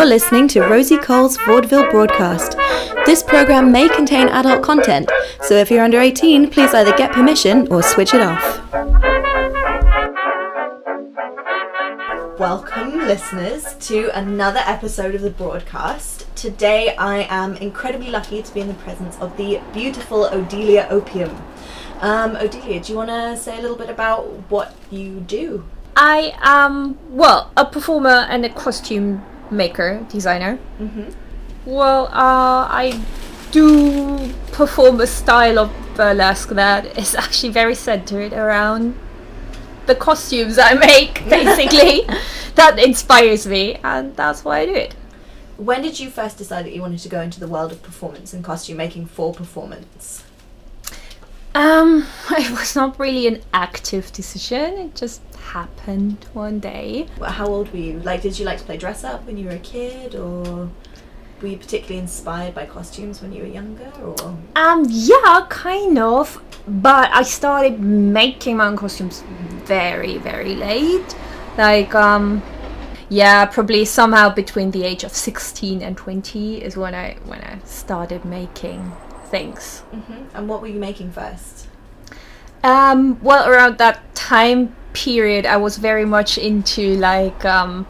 [0.00, 2.56] You're listening to Rosie Cole's vaudeville broadcast.
[3.04, 5.10] This program may contain adult content,
[5.42, 8.72] so if you're under 18, please either get permission or switch it off.
[12.38, 16.34] Welcome, listeners, to another episode of the broadcast.
[16.34, 21.36] Today, I am incredibly lucky to be in the presence of the beautiful Odelia Opium.
[22.00, 25.66] Um, Odelia, do you want to say a little bit about what you do?
[25.94, 30.58] I am, well, a performer and a costume maker, designer.
[30.78, 31.10] Mm-hmm.
[31.66, 33.00] Well, uh, I
[33.50, 38.96] do perform a style of burlesque that is actually very centered around
[39.86, 42.06] the costumes I make, basically.
[42.54, 44.94] that inspires me, and that's why I do it.
[45.56, 48.32] When did you first decide that you wanted to go into the world of performance
[48.32, 50.24] and costume making for performance?
[51.54, 54.74] Um, it was not really an active decision.
[54.74, 57.06] It just happened one day.
[57.18, 58.00] Well, How old were you?
[58.00, 60.70] Like, did you like to play dress up when you were a kid, or
[61.40, 63.90] were you particularly inspired by costumes when you were younger?
[64.02, 66.40] Or Um, yeah, kind of.
[66.68, 69.22] But I started making my own costumes
[69.64, 71.16] very, very late.
[71.58, 72.42] Like, um,
[73.08, 77.58] yeah, probably somehow between the age of sixteen and twenty is when I when I
[77.64, 78.92] started making
[79.30, 79.80] things.
[79.92, 81.66] hmm and what were you making first?
[82.62, 87.86] Um, well, around that time period, I was very much into like um,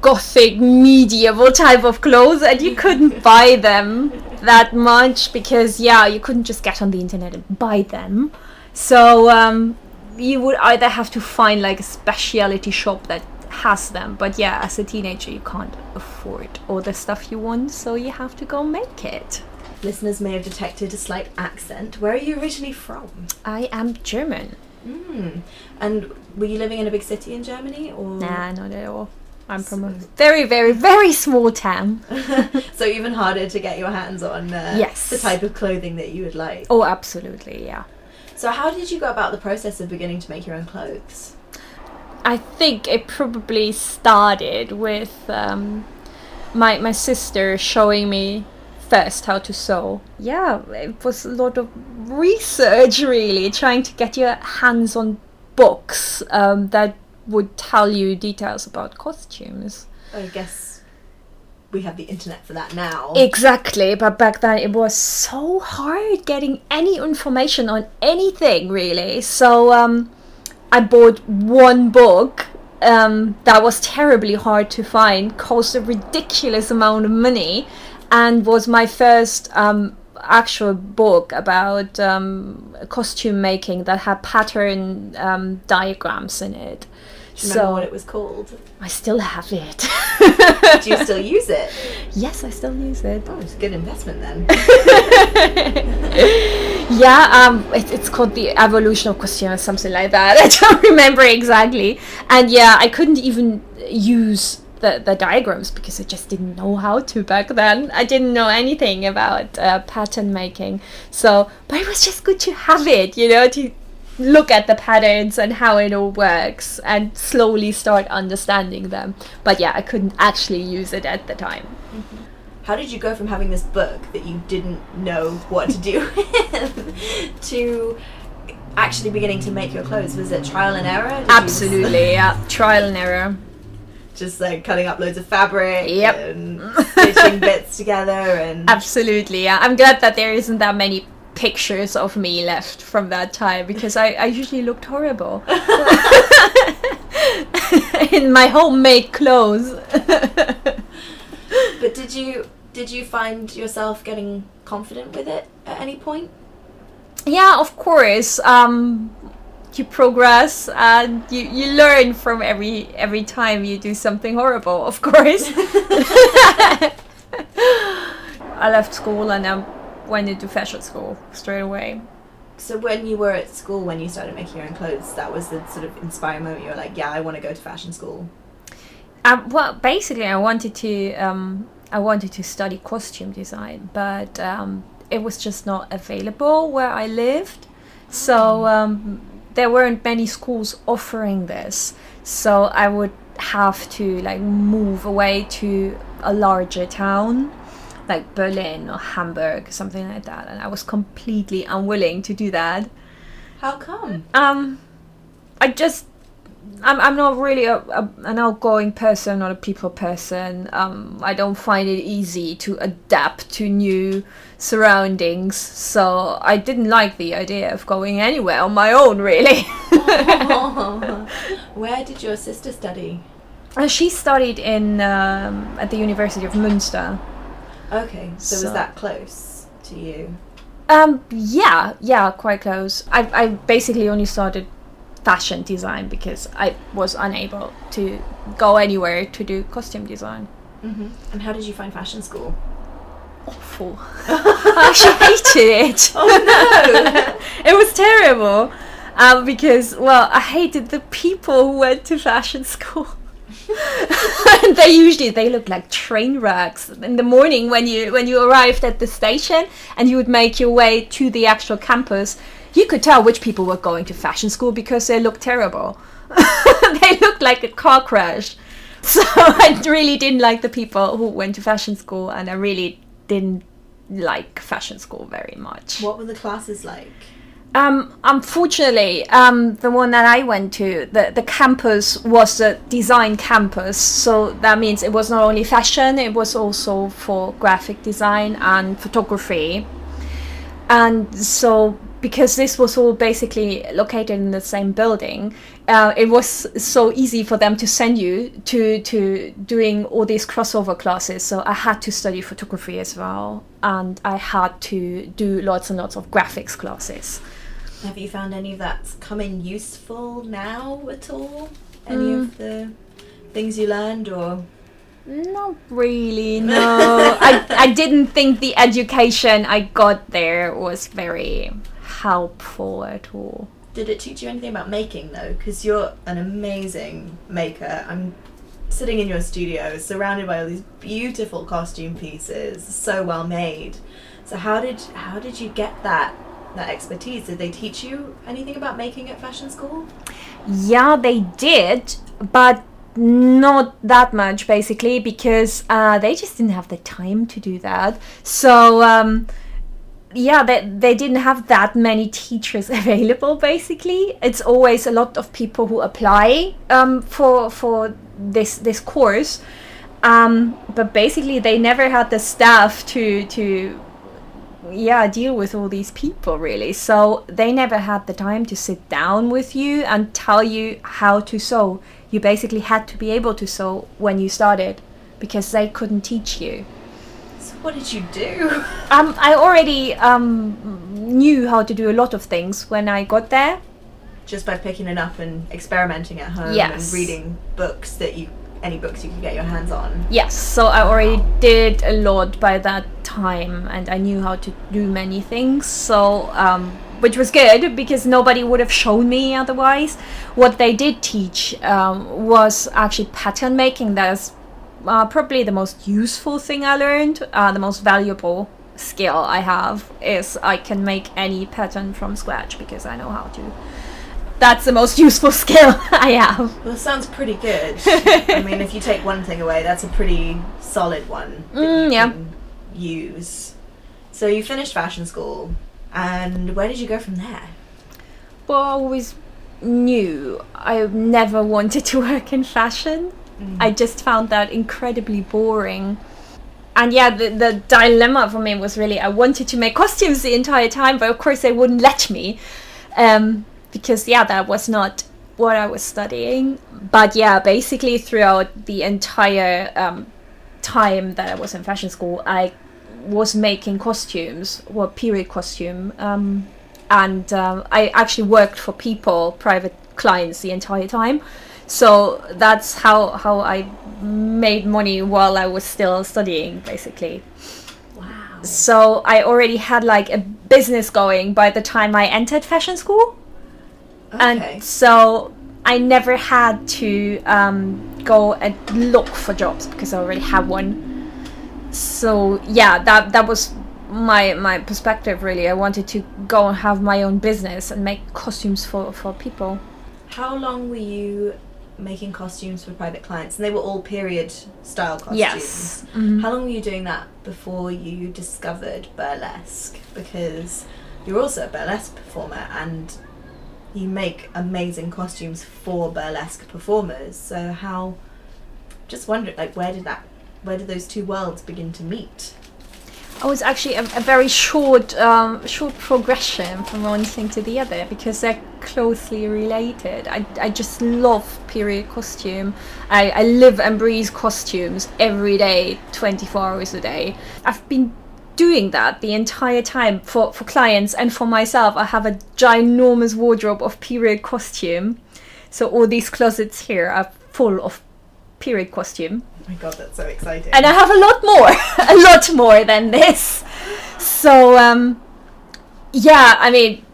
[0.00, 6.20] gothic medieval type of clothes, and you couldn't buy them that much because, yeah, you
[6.20, 8.32] couldn't just get on the internet and buy them.
[8.74, 9.76] So um,
[10.16, 14.60] you would either have to find like a specialty shop that has them, but yeah,
[14.62, 18.44] as a teenager, you can't afford all the stuff you want, so you have to
[18.44, 19.42] go make it.
[19.82, 22.00] Listeners may have detected a slight accent.
[22.00, 23.28] Where are you originally from?
[23.44, 24.56] I am German.
[24.86, 25.42] Mm.
[25.80, 29.08] And were you living in a big city in Germany, or Nah, not at all.
[29.48, 32.02] I'm from a very, very, very small town.
[32.74, 35.08] so even harder to get your hands on uh, Yes.
[35.10, 36.66] the type of clothing that you would like.
[36.68, 37.84] Oh, absolutely, yeah.
[38.36, 41.34] So how did you go about the process of beginning to make your own clothes?
[42.24, 45.86] I think it probably started with um,
[46.52, 48.44] my my sister showing me
[48.88, 50.00] first how to sew.
[50.18, 51.68] Yeah, it was a lot of
[52.10, 55.18] research, really, trying to get your hands on
[55.56, 56.96] books um, that
[57.26, 59.86] would tell you details about costumes.
[60.14, 60.82] I guess
[61.70, 63.12] we have the internet for that now.
[63.14, 69.20] Exactly, but back then it was so hard getting any information on anything really.
[69.20, 70.10] So um,
[70.72, 72.46] I bought one book
[72.80, 77.66] um, that was terribly hard to find, cost a ridiculous amount of money,
[78.10, 85.60] and was my first um, actual book about um, costume making that had pattern um,
[85.66, 86.86] diagrams in it.
[87.36, 88.58] Do you remember what it was called?
[88.80, 89.86] I still have it.
[90.82, 91.70] Do you still use it?
[92.12, 93.22] yes, I still use it.
[93.28, 94.44] Oh, it's a good investment then.
[96.98, 100.36] yeah, um, it, it's called the evolution of costume or something like that.
[100.42, 102.00] I don't remember exactly.
[102.28, 107.00] And yeah, I couldn't even use the, the diagrams because I just didn't know how
[107.00, 107.90] to back then.
[107.92, 110.80] I didn't know anything about uh, pattern making.
[111.10, 113.70] So, but it was just good to have it, you know, to
[114.18, 119.14] look at the patterns and how it all works and slowly start understanding them.
[119.44, 121.66] But yeah, I couldn't actually use it at the time.
[122.64, 126.00] How did you go from having this book that you didn't know what to do
[126.16, 127.98] with to
[128.76, 130.16] actually beginning to make your clothes?
[130.16, 131.20] Was it trial and error?
[131.20, 132.38] Did Absolutely, yeah.
[132.48, 133.36] Trial and error.
[134.18, 136.16] Just like cutting up loads of fabric Yep.
[136.16, 136.60] and
[136.92, 139.58] stitching bits together and Absolutely, yeah.
[139.60, 143.96] I'm glad that there isn't that many pictures of me left from that time because
[143.96, 145.42] I, I usually looked horrible
[148.12, 149.70] in my homemade clothes.
[151.80, 156.30] but did you did you find yourself getting confident with it at any point?
[157.26, 158.38] yeah, of course.
[158.40, 159.14] Um,
[159.78, 164.84] you progress and you, you learn from every every time you do something horrible.
[164.84, 165.50] Of course.
[168.56, 169.64] I left school and I
[170.06, 172.00] went into fashion school straight away.
[172.56, 175.48] So when you were at school when you started making your own clothes, that was
[175.48, 177.92] the sort of inspiring moment you were like, Yeah, I want to go to fashion
[177.92, 178.28] school.
[179.24, 184.84] Um, well, basically, I wanted to um, I wanted to study costume design, but um,
[185.10, 187.66] it was just not available where I lived.
[188.10, 189.20] So um,
[189.58, 191.94] there weren't many schools offering this.
[192.22, 197.50] So I would have to like move away to a larger town,
[198.08, 200.46] like Berlin or Hamburg, something like that.
[200.46, 202.88] And I was completely unwilling to do that.
[203.58, 204.26] How come?
[204.32, 204.78] Um,
[205.60, 206.06] I just
[206.82, 210.70] I'm, I'm not really a, a, an outgoing person or a people person.
[210.72, 214.22] Um, I don't find it easy to adapt to new
[214.58, 219.62] surroundings, so I didn't like the idea of going anywhere on my own, really.
[221.74, 223.20] Where did your sister study?
[223.76, 227.18] Uh, she studied in um, at the University of Münster.
[227.92, 230.36] Okay, so, So- was that close to you?
[230.90, 233.04] Um, yeah, yeah, quite close.
[233.12, 234.66] I, I basically only started
[235.22, 238.18] fashion design because I was unable to
[238.56, 240.46] go anywhere to do costume design.
[240.80, 242.54] hmm And how did you find fashion school?
[243.48, 243.98] Awful.
[244.28, 246.12] I actually hated it.
[246.16, 247.38] Oh no!
[247.70, 248.70] it was terrible.
[249.16, 253.08] Um, because, well, I hated the people who went to fashion school.
[254.62, 258.42] and they usually they look like train wrecks in the morning when you when you
[258.42, 259.66] arrived at the station
[259.96, 262.38] and you would make your way to the actual campus
[262.74, 265.98] you could tell which people were going to fashion school because they looked terrible
[267.00, 268.56] they looked like a car crash
[269.02, 272.98] so i really didn't like the people who went to fashion school and i really
[273.28, 273.62] didn't
[274.10, 277.12] like fashion school very much what were the classes like?
[277.74, 283.36] um, unfortunately, um, the one that I went to, the, the campus was a design
[283.36, 283.98] campus.
[283.98, 288.98] So that means it was not only fashion, it was also for graphic design and
[288.98, 289.86] photography.
[290.88, 295.54] And so, because this was all basically located in the same building,
[295.88, 300.46] uh, it was so easy for them to send you to, to doing all these
[300.46, 301.42] crossover classes.
[301.42, 303.64] So I had to study photography as well.
[303.82, 307.40] And I had to do lots and lots of graphics classes.
[308.02, 311.70] Have you found any of that's coming useful now at all?
[312.06, 312.92] Any of the
[313.52, 314.64] things you learned, or
[315.26, 317.36] Not really, no.
[317.40, 321.70] I, I didn't think the education I got there was very
[322.02, 323.68] helpful at all.
[323.94, 325.54] Did it teach you anything about making though?
[325.54, 328.04] Because you're an amazing maker.
[328.08, 328.34] I'm
[328.88, 333.96] sitting in your studio, surrounded by all these beautiful costume pieces, so well made.
[334.44, 336.34] So how did how did you get that
[336.74, 337.46] that expertise?
[337.46, 340.06] Did they teach you anything about making at fashion school?
[340.66, 342.16] Yeah, they did,
[342.52, 342.84] but
[343.16, 348.20] not that much basically because uh, they just didn't have the time to do that.
[348.42, 349.48] So, um,
[350.38, 354.38] yeah, they, they didn't have that many teachers available basically.
[354.42, 359.62] It's always a lot of people who apply um, for, for this, this course.
[360.22, 364.00] Um, but basically, they never had the staff to, to
[364.90, 369.06] yeah deal with all these people really so they never had the time to sit
[369.10, 373.52] down with you and tell you how to sew you basically had to be able
[373.52, 375.02] to sew when you started
[375.40, 376.86] because they couldn't teach you
[377.82, 378.68] what did you do?
[379.10, 380.76] um, i already um,
[381.38, 383.80] knew how to do a lot of things when i got there
[384.46, 386.92] Just by picking it up and experimenting at home Yes.
[387.04, 388.48] and reading books that you
[388.82, 390.24] any books you could get your hands on.
[390.30, 394.72] yes so i already did a lot by that time and i knew how to
[394.92, 396.90] do many things so um,
[397.20, 400.14] which was good because nobody would have shown me otherwise
[400.54, 404.52] what they did teach um, was actually pattern making that's
[405.06, 410.10] uh, probably the most useful thing i learned uh, the most valuable skill i have
[410.20, 413.62] is i can make any pattern from scratch because i know how to
[414.58, 417.96] that's the most useful skill i have Well, sounds pretty good.
[418.06, 422.06] I mean, if you take one thing away, that's a pretty solid one that Mm,
[422.06, 422.30] you yeah.
[422.32, 422.48] can
[422.94, 423.74] use.
[424.32, 425.70] So you finished fashion school,
[426.12, 427.68] and where did you go from there?
[428.66, 429.34] Well, I always
[429.80, 433.32] knew I never wanted to work in fashion.
[433.80, 436.18] I just found that incredibly boring.
[436.94, 440.54] And yeah, the, the dilemma for me was really I wanted to make costumes the
[440.54, 442.58] entire time, but of course they wouldn't let me.
[443.16, 445.24] Um, because yeah, that was not
[445.56, 446.78] what I was studying.
[447.10, 450.26] But yeah, basically throughout the entire um,
[450.82, 452.72] time that I was in fashion school, I
[453.26, 456.66] was making costumes, well, period costume, um,
[457.10, 461.42] and um, I actually worked for people, private clients, the entire time.
[461.88, 463.88] So that's how how I
[464.22, 467.42] made money while I was still studying, basically.
[468.16, 468.62] Wow.
[468.62, 473.36] So I already had like a business going by the time I entered fashion school
[474.34, 474.74] Okay.
[474.74, 475.54] and so
[475.86, 478.74] I never had to um, go and
[479.12, 481.30] look for jobs because I already had one.
[481.92, 483.72] So yeah, that that was
[484.10, 485.68] my my perspective really.
[485.68, 489.78] I wanted to go and have my own business and make costumes for for people.
[490.30, 491.54] How long were you
[491.98, 493.56] making costumes for private clients?
[493.56, 494.52] And they were all period
[494.82, 495.38] style costumes.
[495.38, 496.04] Yes.
[496.14, 496.40] Mhm.
[496.42, 499.98] How long were you doing that before you discovered burlesque?
[500.14, 500.84] Because
[501.26, 503.12] you're also a burlesque performer and
[503.94, 507.36] you make amazing costumes for burlesque performers.
[507.36, 508.14] So how?
[509.08, 510.22] Just wondered, like, where did that,
[510.62, 512.52] where did those two worlds begin to meet?
[513.40, 517.78] Oh, it's actually a, a very short, um, short progression from one thing to the
[517.78, 520.26] other because they're closely related.
[520.26, 522.74] I, I just love period costume.
[523.10, 527.36] I, I live and breathe costumes every day, 24 hours a day.
[527.64, 528.12] I've been
[528.56, 531.96] doing that the entire time for, for clients and for myself.
[531.96, 535.20] I have a ginormous wardrobe of period costume.
[535.70, 538.02] So all these closets here are full of
[538.58, 539.44] period costume.
[539.68, 540.72] My god, that's so exciting!
[540.72, 541.68] and I have a lot more,
[542.08, 543.62] a lot more than this.
[544.18, 545.20] So um,
[546.12, 547.04] yeah, I mean,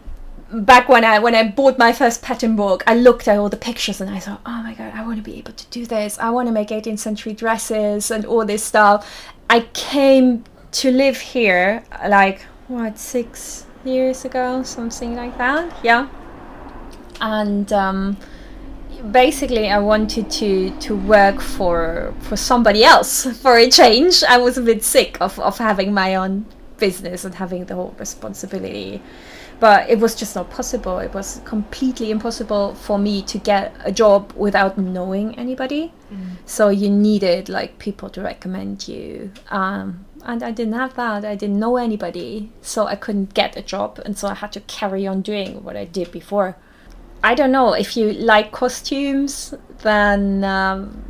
[0.51, 3.57] back when I when I bought my first pattern book, I looked at all the
[3.57, 6.17] pictures and I thought, oh my god, I want to be able to do this.
[6.17, 9.05] I want to make 18th century dresses and all this stuff.
[9.49, 15.77] I came to live here like what six years ago, something like that.
[15.83, 16.07] Yeah,
[17.19, 17.73] and.
[17.73, 18.17] Um,
[19.11, 24.23] basically I wanted to to work for for somebody else for a change.
[24.23, 26.45] I was a bit sick of, of having my own
[26.77, 29.01] business and having the whole responsibility.
[29.57, 30.99] But it was just not possible.
[30.99, 35.93] It was completely impossible for me to get a job without knowing anybody.
[36.11, 36.35] Mm.
[36.45, 39.31] So you needed like people to recommend you.
[39.49, 41.23] Um, and I didn't have that.
[41.23, 44.59] I didn't know anybody, so I couldn't get a job, and so I had to
[44.61, 46.57] carry on doing what I did before.
[47.25, 51.03] I don't know if you like costumes, then um,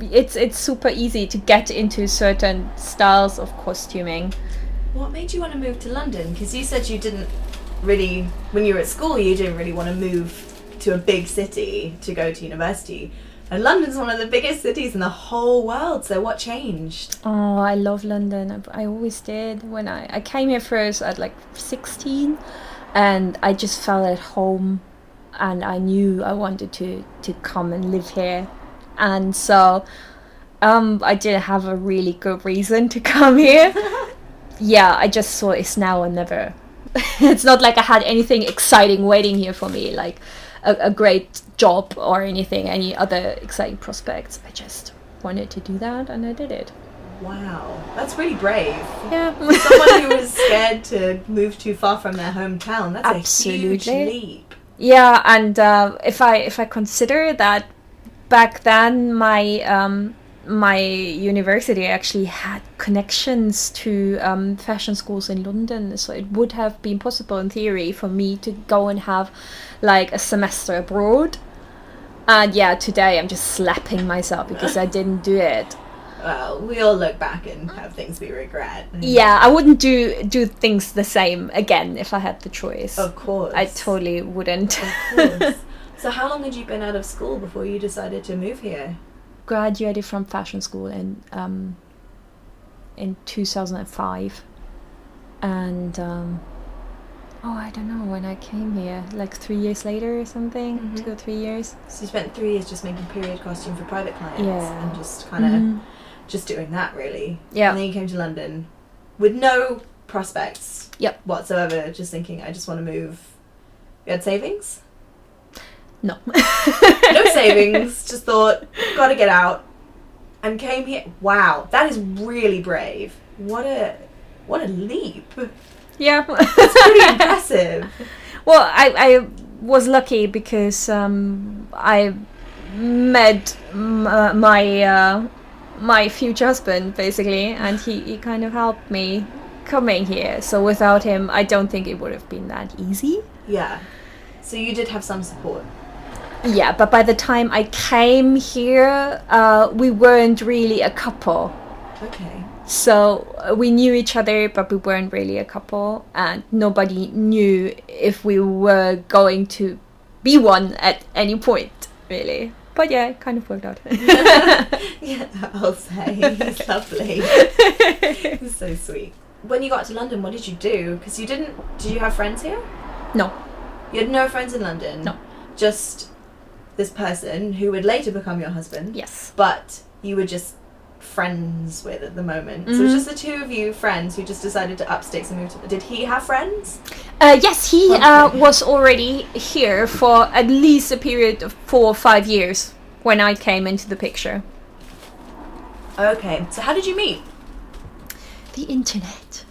[0.00, 4.34] it's it's super easy to get into certain styles of costuming.
[4.94, 6.32] What made you want to move to London?
[6.32, 7.28] Because you said you didn't
[7.84, 10.28] really, when you were at school, you didn't really want to move
[10.80, 13.12] to a big city to go to university.
[13.48, 16.04] And London's one of the biggest cities in the whole world.
[16.04, 17.16] So what changed?
[17.24, 18.50] Oh, I love London.
[18.50, 19.62] I, I always did.
[19.62, 22.36] When I, I came here first at like 16,
[22.92, 24.80] and I just felt at home,
[25.38, 28.48] and I knew I wanted to to come and live here,
[28.96, 29.84] and so
[30.62, 33.72] um, I didn't have a really good reason to come here.
[34.60, 36.54] yeah, I just saw it's now or never.
[37.20, 40.20] it's not like I had anything exciting waiting here for me, like
[40.62, 44.40] a, a great job or anything, any other exciting prospects.
[44.46, 44.92] I just
[45.22, 46.72] wanted to do that and I did it.
[47.20, 48.76] Wow, that's really brave.
[49.10, 49.34] Yeah.
[49.36, 52.92] Someone who was scared to move too far from their hometown.
[52.92, 54.54] That's a huge leap.
[54.78, 57.66] Yeah, and uh, if I if I consider that
[58.28, 60.14] back then my um,
[60.46, 66.80] my university actually had connections to um, fashion schools in London, so it would have
[66.80, 69.30] been possible in theory for me to go and have
[69.82, 71.38] like a semester abroad.
[72.26, 75.76] And yeah, today I'm just slapping myself because I didn't do it.
[76.22, 78.88] Well, we all look back and have things we regret.
[79.00, 82.98] Yeah, I wouldn't do do things the same again if I had the choice.
[82.98, 83.52] Of course.
[83.54, 84.82] I totally wouldn't.
[84.82, 84.88] Of
[85.38, 85.54] course.
[85.96, 88.96] so how long had you been out of school before you decided to move here?
[89.46, 91.76] Graduated from fashion school in um,
[92.96, 94.42] in 2005,
[95.42, 96.40] and um,
[97.44, 101.04] oh, I don't know when I came here, like three years later or something, Mhm.
[101.04, 101.76] two or three years.
[101.88, 104.82] So you spent three years just making period costume for private clients Yeah.
[104.82, 105.80] and just kind of Mhm.
[106.28, 107.38] Just doing that really.
[107.52, 107.70] Yeah.
[107.70, 108.66] And then you came to London
[109.18, 111.20] with no prospects Yep.
[111.24, 113.20] whatsoever, just thinking I just want to move.
[114.06, 114.80] You had savings?
[116.02, 116.16] No.
[117.12, 118.64] No savings, just thought,
[118.96, 119.64] gotta get out.
[120.42, 121.04] And came here.
[121.20, 123.16] Wow, that is really brave.
[123.38, 123.96] What a
[124.46, 125.32] what a leap.
[125.98, 126.24] Yeah.
[126.28, 127.90] It's pretty impressive.
[128.44, 129.26] Well, I, I
[129.60, 132.14] was lucky because um, I
[132.74, 135.26] met m- uh, my uh,
[135.80, 139.26] my future husband basically, and he, he kind of helped me
[139.64, 140.40] coming here.
[140.42, 143.22] So without him, I don't think it would have been that easy.
[143.46, 143.80] Yeah.
[144.42, 145.64] So you did have some support.
[146.44, 151.54] Yeah, but by the time I came here, uh, we weren't really a couple.
[152.02, 152.44] Okay.
[152.66, 157.74] So uh, we knew each other, but we weren't really a couple, and nobody knew
[157.88, 159.78] if we were going to
[160.22, 162.52] be one at any point, really.
[162.78, 163.80] But yeah, it kind of worked out.
[165.02, 166.14] yeah, I'll say.
[166.14, 167.22] He's lovely.
[168.38, 169.14] He's so sweet.
[169.42, 170.94] When you got to London, what did you do?
[170.94, 171.54] Because you didn't.
[171.78, 172.60] Did you have friends here?
[173.16, 173.32] no,
[173.92, 175.02] You had no friends in London.
[175.02, 175.18] No.
[175.56, 176.10] Just
[176.76, 178.94] this person who would later become your husband.
[178.94, 179.32] yes.
[179.34, 180.54] But you were just
[181.00, 182.66] friends with at the moment.
[182.66, 182.94] So it was Mhm.
[182.94, 185.68] just the two of you friends who just decided to up sticks and move to.
[185.68, 186.78] Did he have friends?
[187.20, 191.94] Uh, yes, he uh, was already here for at least a period of four or
[191.94, 194.42] five years when I came into the picture.
[195.98, 196.46] Okay.
[196.50, 197.22] So how did you meet?
[198.54, 199.44] The internet.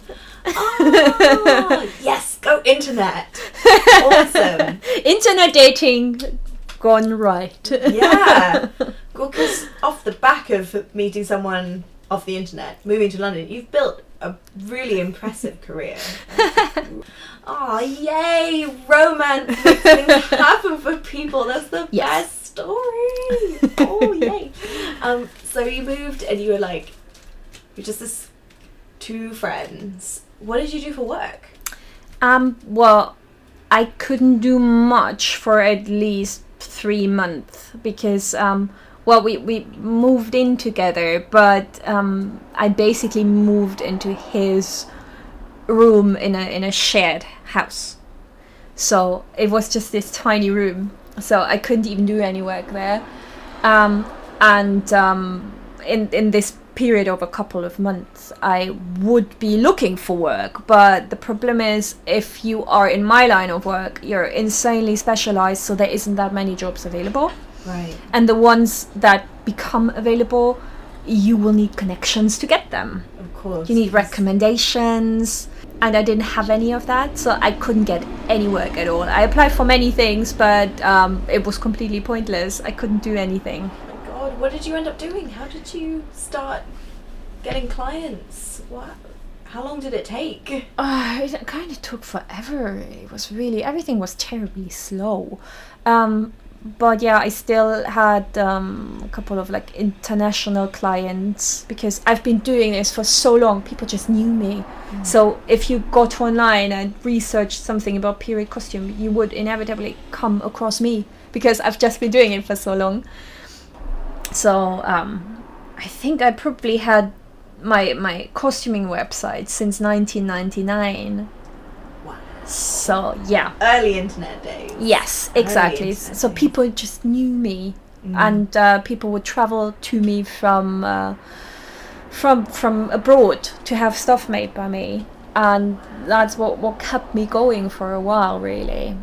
[0.46, 3.26] Oh, yes, go internet.
[4.02, 4.80] awesome.
[5.04, 6.38] Internet dating
[6.78, 7.70] gone right.
[7.70, 8.68] Yeah.
[9.14, 13.68] Well, because off the back of meeting someone off the internet, moving to London, you've
[13.72, 15.96] built a really impressive career.
[17.50, 18.66] Oh, yay!
[18.86, 21.44] Romance makes things happen for people.
[21.44, 22.26] That's the Yes.
[22.26, 23.72] best story.
[23.78, 24.52] Oh, yay!
[25.00, 26.92] Um, so you moved and you were like,
[27.74, 28.28] you're just this
[28.98, 30.22] two friends.
[30.40, 31.48] What did you do for work?
[32.20, 33.16] Um, well,
[33.70, 38.70] I couldn't do much for at least three months because, um,
[39.04, 44.86] well, we, we moved in together, but um, I basically moved into his
[45.66, 47.96] room in a in a shared house.
[48.74, 50.92] So it was just this tiny room.
[51.20, 53.04] So I couldn't even do any work there.
[53.62, 54.10] Um,
[54.40, 55.52] and um,
[55.86, 58.70] in in this period of a couple of months, I
[59.00, 60.64] would be looking for work.
[60.68, 65.62] But the problem is, if you are in my line of work, you're insanely specialized,
[65.62, 67.32] so there isn't that many jobs available.
[67.66, 67.96] Right.
[68.12, 70.60] And the ones that become available,
[71.04, 73.04] you will need connections to get them.
[73.18, 73.68] Of course.
[73.68, 75.48] You need recommendations.
[75.80, 79.02] And I didn't have any of that, so I couldn't get any work at all.
[79.02, 82.60] I applied for many things, but um, it was completely pointless.
[82.60, 83.70] I couldn't do anything.
[84.36, 85.30] What did you end up doing?
[85.30, 86.62] How did you start
[87.42, 88.62] getting clients?
[88.68, 88.90] What?
[89.44, 90.66] How long did it take?
[90.76, 92.76] Uh, it kind of took forever.
[92.76, 95.40] It was really everything was terribly slow.
[95.86, 96.34] Um,
[96.78, 102.38] but yeah, I still had um, a couple of like international clients because I've been
[102.38, 103.62] doing this for so long.
[103.62, 104.64] People just knew me.
[105.02, 110.42] So if you got online and researched something about period costume, you would inevitably come
[110.42, 113.04] across me because I've just been doing it for so long.
[114.32, 115.42] So um,
[115.76, 117.12] I think I probably had
[117.62, 121.28] my my costuming website since 1999.
[122.04, 122.16] Wow.
[122.44, 124.72] So yeah, Early internet days.
[124.78, 125.92] yes, exactly.
[125.92, 126.38] So days.
[126.38, 127.74] people just knew me,
[128.06, 128.16] Mm.
[128.16, 131.14] and uh, people would travel to me from uh,
[132.10, 137.26] from from abroad to have stuff made by me, and that's what what kept me
[137.26, 138.96] going for a while, really.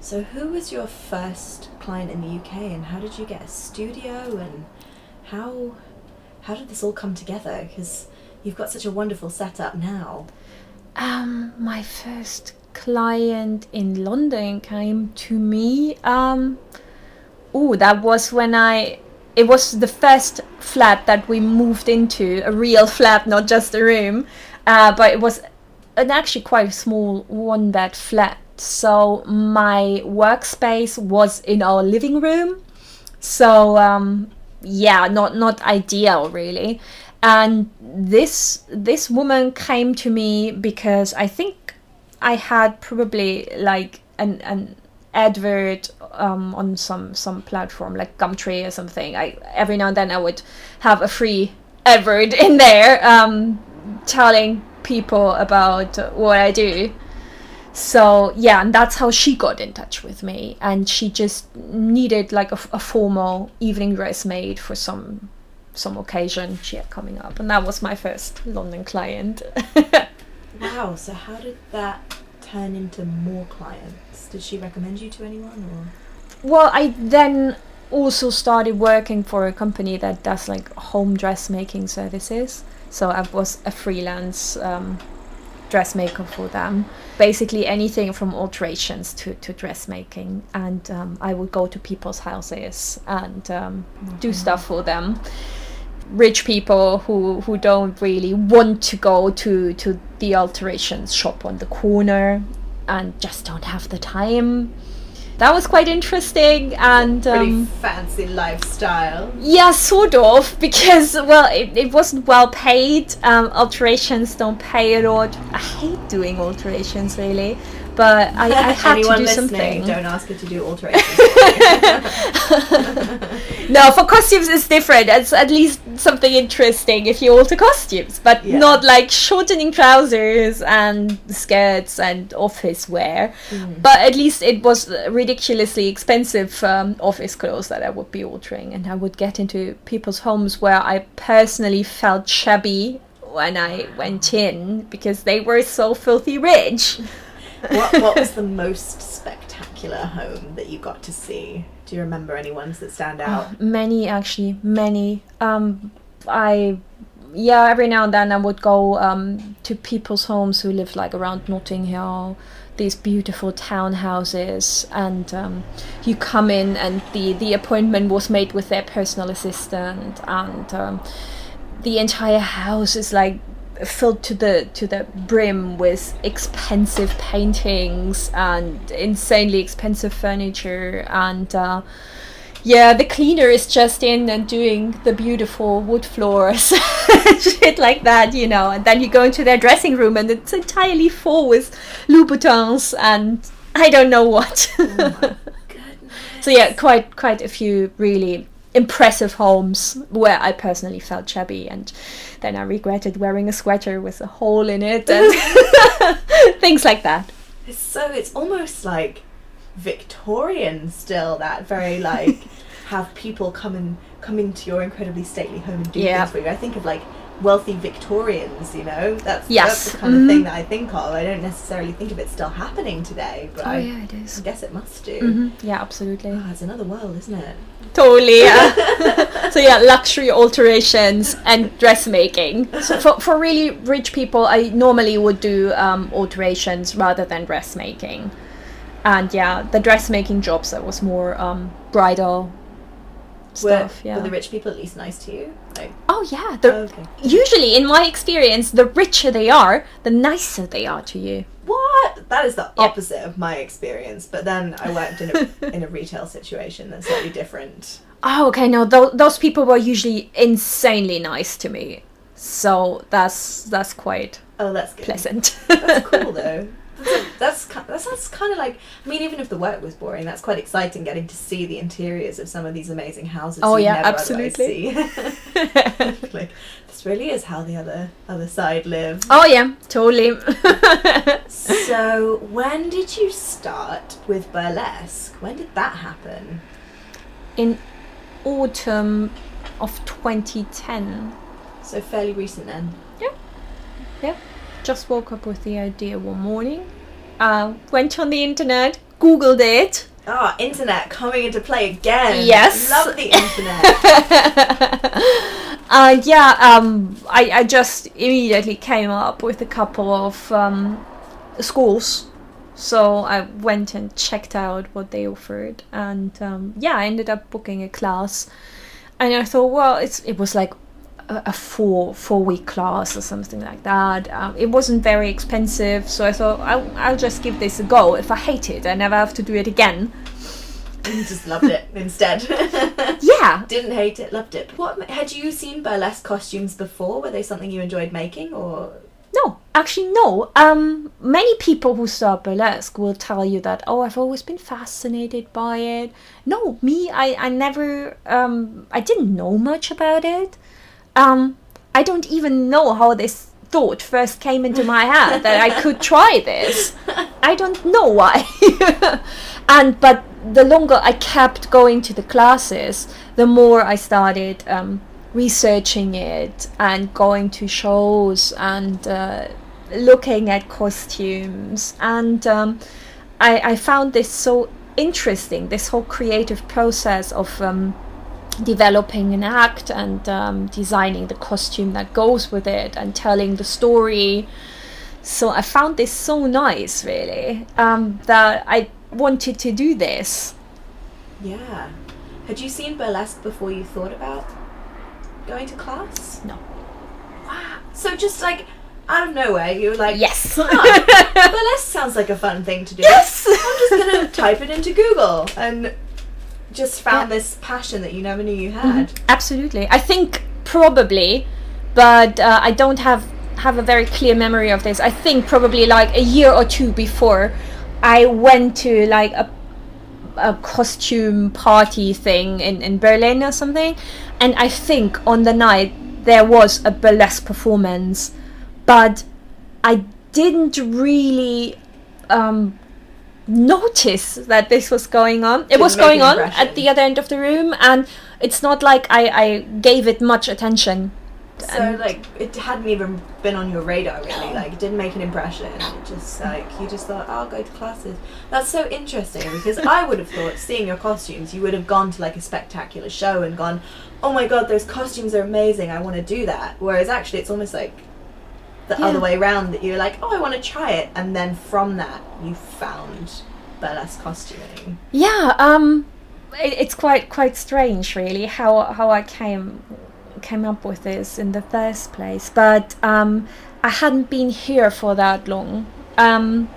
[0.00, 3.48] So, who was your first client in the UK, and how did you get a
[3.48, 4.64] studio, and
[5.24, 5.76] how
[6.42, 7.66] how did this all come together?
[7.68, 8.06] Because
[8.42, 10.26] you've got such a wonderful setup now.
[10.94, 15.96] Um, my first client in London came to me.
[16.04, 16.58] Um,
[17.52, 19.00] oh, that was when I.
[19.34, 23.82] It was the first flat that we moved into, a real flat, not just a
[23.82, 24.26] room.
[24.66, 25.42] Uh, but it was
[25.96, 28.38] an actually quite small one bed flat.
[28.60, 32.62] So my workspace was in our living room.
[33.20, 34.30] So um,
[34.62, 36.80] yeah, not not ideal really.
[37.22, 41.74] And this this woman came to me because I think
[42.20, 44.76] I had probably like an an
[45.14, 49.16] advert um, on some some platform like Gumtree or something.
[49.16, 50.42] I every now and then I would
[50.80, 51.52] have a free
[51.84, 53.62] advert in there um,
[54.06, 56.92] telling people about what I do.
[57.76, 62.32] So yeah, and that's how she got in touch with me, and she just needed
[62.32, 65.28] like a, a formal evening dress made for some
[65.74, 69.42] some occasion she had coming up, and that was my first London client.
[70.60, 70.94] Wow.
[70.94, 74.28] So, how did that turn into more clients?
[74.28, 76.48] Did she recommend you to anyone, or?
[76.48, 77.56] well, I then
[77.90, 82.64] also started working for a company that does like home dressmaking services.
[82.90, 84.98] So I was a freelance um,
[85.70, 86.86] dressmaker for them.
[87.18, 90.42] Basically anything from alterations to, to dressmaking.
[90.52, 93.86] And um, I would go to people's houses and um,
[94.20, 95.20] do stuff for them.
[96.10, 101.58] Rich people who, who don't really want to go to, to the alterations shop on
[101.58, 102.42] the corner
[102.86, 104.72] and just don't have the time.
[105.38, 109.30] That was quite interesting and Pretty um, fancy lifestyle.
[109.38, 113.14] yeah, sort of, because, well, it, it wasn't well paid.
[113.22, 115.36] Um, alterations don't pay a lot.
[115.52, 117.58] I hate doing alterations, really,
[117.96, 119.86] but I, I had to do listening, something.
[119.86, 121.18] don't ask her to do alterations.
[123.70, 125.08] no, for costumes it's different.
[125.08, 128.58] It's at least something interesting if you alter costumes, but Yeah.
[128.58, 133.32] not like shortening trousers and skirts and office wear.
[133.50, 133.82] Mm.
[133.82, 138.74] But at least it was ridiculously expensive um, office clothes that I would be altering,
[138.74, 144.32] and I would get into people's homes where I personally felt shabby when I went
[144.32, 147.00] in because they were so filthy rich.
[147.70, 151.64] what, what was the most spectacular home that you got to see?
[151.86, 153.60] Do you remember any ones that stand out?
[153.60, 155.22] Many actually, many.
[155.40, 155.92] Um,
[156.28, 156.78] I
[157.36, 161.14] yeah, every now and then I would go um, to people's homes who live like
[161.14, 162.36] around Notting Hill,
[162.76, 165.64] these beautiful townhouses, and um,
[166.04, 171.00] you come in and the the appointment was made with their personal assistant, and um,
[171.82, 173.38] the entire house is like
[173.84, 181.54] filled to the to the brim with expensive paintings and insanely expensive furniture and.
[181.54, 181.82] Uh,
[182.66, 186.72] yeah, the cleaner is just in and doing the beautiful wood floors,
[187.38, 188.72] shit like that, you know.
[188.72, 193.38] And then you go into their dressing room and it's entirely full with Louboutins and
[193.76, 194.74] I don't know what.
[194.80, 195.36] Oh
[196.40, 201.90] so yeah, quite quite a few really impressive homes where I personally felt chubby and
[202.42, 205.32] then I regretted wearing a sweater with a hole in it and
[206.60, 207.32] things like that.
[207.66, 209.22] It's so it's almost like
[209.76, 211.38] Victorian still.
[211.38, 212.38] That very like
[212.88, 216.24] have people come and come into your incredibly stately home and do Yeah.
[216.26, 216.48] things for you.
[216.48, 217.02] I think of like
[217.42, 218.74] wealthy Victorians.
[218.74, 219.68] You know, that's Yes.
[219.68, 220.26] that's the kind of Mhm.
[220.28, 221.14] thing that I think of.
[221.14, 224.72] I don't necessarily think of it still happening today, but I, it I guess it
[224.72, 225.18] must do.
[225.20, 226.30] hmm Yeah, absolutely.
[226.30, 227.56] Oh, it's another world, isn't it?
[227.94, 228.40] Totally.
[228.40, 229.50] Yeah.
[229.50, 232.68] so yeah, luxury alterations and dressmaking.
[232.82, 238.30] So for for really rich people, I normally would do um, alterations rather than dressmaking.
[239.04, 242.50] And yeah, the dressmaking jobs that was more um, bridal
[243.54, 244.02] stuff.
[244.02, 244.16] were, yeah.
[244.16, 245.54] were the rich people at least nice to you?
[245.76, 246.56] Like, oh yeah.
[246.60, 247.04] The, okay.
[247.22, 251.44] Usually, in my experience, the richer they are, the nicer they are to you.
[251.64, 251.85] What?
[252.28, 254.26] That is the opposite of my experience.
[254.26, 258.00] But then I worked in a in a retail situation that's slightly different.
[258.22, 258.66] Oh, okay.
[258.68, 262.02] No, th- those people were usually insanely nice to me.
[262.34, 265.04] So that's that's quite Oh, that's good.
[265.04, 265.56] pleasant.
[265.68, 266.66] That's cool though.
[267.38, 268.78] That's ki- that sounds kind of like.
[269.04, 271.78] I mean, even if the work was boring, that's quite exciting getting to see the
[271.78, 273.60] interiors of some of these amazing houses.
[273.62, 274.94] Oh, yeah, never absolutely.
[274.94, 274.94] see.
[276.32, 276.50] like
[276.86, 279.26] this really is how the other other side lives.
[279.30, 280.32] oh yeah, totally.
[281.48, 285.34] So, when did you start with burlesque?
[285.40, 286.60] When did that happen?
[287.56, 287.78] In
[288.44, 289.30] autumn
[289.80, 291.32] of 2010.
[291.82, 292.92] So fairly recent then.
[294.86, 296.88] Just woke up with the idea one morning.
[297.40, 300.06] Uh, went on the internet, googled it.
[300.28, 302.46] Ah, internet coming into play again.
[302.46, 302.88] Yes.
[302.88, 303.84] Love the internet.
[305.90, 311.04] and yeah, um, I, I just immediately came up with a couple of um,
[311.58, 312.28] schools.
[312.76, 317.50] So I went and checked out what they offered, and um, yeah, I ended up
[317.50, 318.48] booking a class.
[319.18, 320.74] And I thought, well, it's it was like
[321.28, 324.30] a, a four four week class or something like that.
[324.32, 328.14] Um, it wasn't very expensive, so I thought I'll, I'll just give this a go.
[328.16, 330.12] If I hate it, I never have to do it again.
[331.06, 332.42] You just loved it instead.
[333.20, 334.72] Yeah, Didn't hate it, loved it.
[334.76, 337.22] What had you seen burlesque costumes before?
[337.22, 338.92] Were they something you enjoyed making, or
[339.34, 340.50] No, actually, no.
[340.56, 345.52] Um, many people who start burlesque will tell you that, oh, I've always been fascinated
[345.52, 346.12] by it.
[346.44, 350.56] No, me, I, I never, um, I didn't know much about it.
[351.16, 351.56] Um,
[351.94, 356.00] I don't even know how this thought first came into my head that I could
[356.00, 356.94] try this.
[357.42, 358.46] I don't know why.
[359.68, 365.00] and but the longer I kept going to the classes, the more I started um,
[365.34, 369.48] researching it and going to shows and uh,
[369.94, 371.94] looking at costumes.
[372.00, 372.78] And um,
[373.40, 375.68] I, I found this so interesting.
[375.68, 377.94] This whole creative process of um,
[378.64, 383.64] developing an act and um, designing the costume that goes with it and telling the
[383.64, 384.46] story.
[385.22, 390.54] So I found this so nice, really, um, that I wanted to do this.
[391.42, 391.90] yeah?
[392.46, 394.46] Had you seen burlesque before you thought about
[395.48, 396.44] going to class?
[396.44, 396.56] No.
[397.44, 397.78] Wow.
[397.92, 398.66] So just like
[399.08, 400.54] out of nowhere, you were like, Yes.
[400.56, 400.68] "Huh,
[401.34, 403.02] burlesque sounds like a fun thing to do.
[403.02, 403.46] yes.
[403.48, 405.92] I'm just gonna type it into Google and
[406.76, 407.36] just found Yeah.
[407.36, 409.12] this passion that you never knew you had.
[409.28, 409.88] Absolutely.
[409.90, 411.46] I think probably,
[411.94, 413.22] but uh, I don't have
[413.56, 415.00] have a very clear memory of this.
[415.00, 417.52] I think probably like a year or two before,
[418.02, 419.50] I went to like a
[420.36, 423.96] a costume party thing in in Berlin or something,
[424.38, 425.92] and I think on the night
[426.24, 428.32] there was a burlesque performance,
[428.84, 429.24] but
[429.82, 431.76] I didn't really.
[432.28, 432.78] Um,
[433.46, 437.18] notice that this was going on it Didn't was going on at the other end
[437.18, 438.06] of the room and
[438.40, 441.12] it's not like I, I gave it much attention
[441.58, 444.52] So like it hadn't even been on your radar really.
[444.52, 445.72] Like it didn't make an impression.
[445.72, 448.18] It just like you just thought, "Oh, I'll go to classes.
[448.50, 452.10] That's so interesting because I would have thought, seeing your costumes, you would have gone
[452.10, 453.80] to like a spectacular show and gone,
[454.22, 455.90] "Oh my god, those costumes are amazing.
[455.90, 457.94] I want to do that." Whereas actually, it's almost like
[458.88, 459.06] the Yeah.
[459.06, 461.96] other way around that you're like, "Oh, I want to try it," and then from
[461.96, 463.42] that you found
[463.80, 464.98] burlesque costuming.
[465.12, 466.06] Yeah, um,
[466.62, 469.82] it, it's quite quite strange, really, how how I came
[470.42, 472.50] came up with this in the first place.
[472.54, 473.48] But um,
[473.82, 475.86] I hadn't been here for that long,
[476.18, 476.68] um,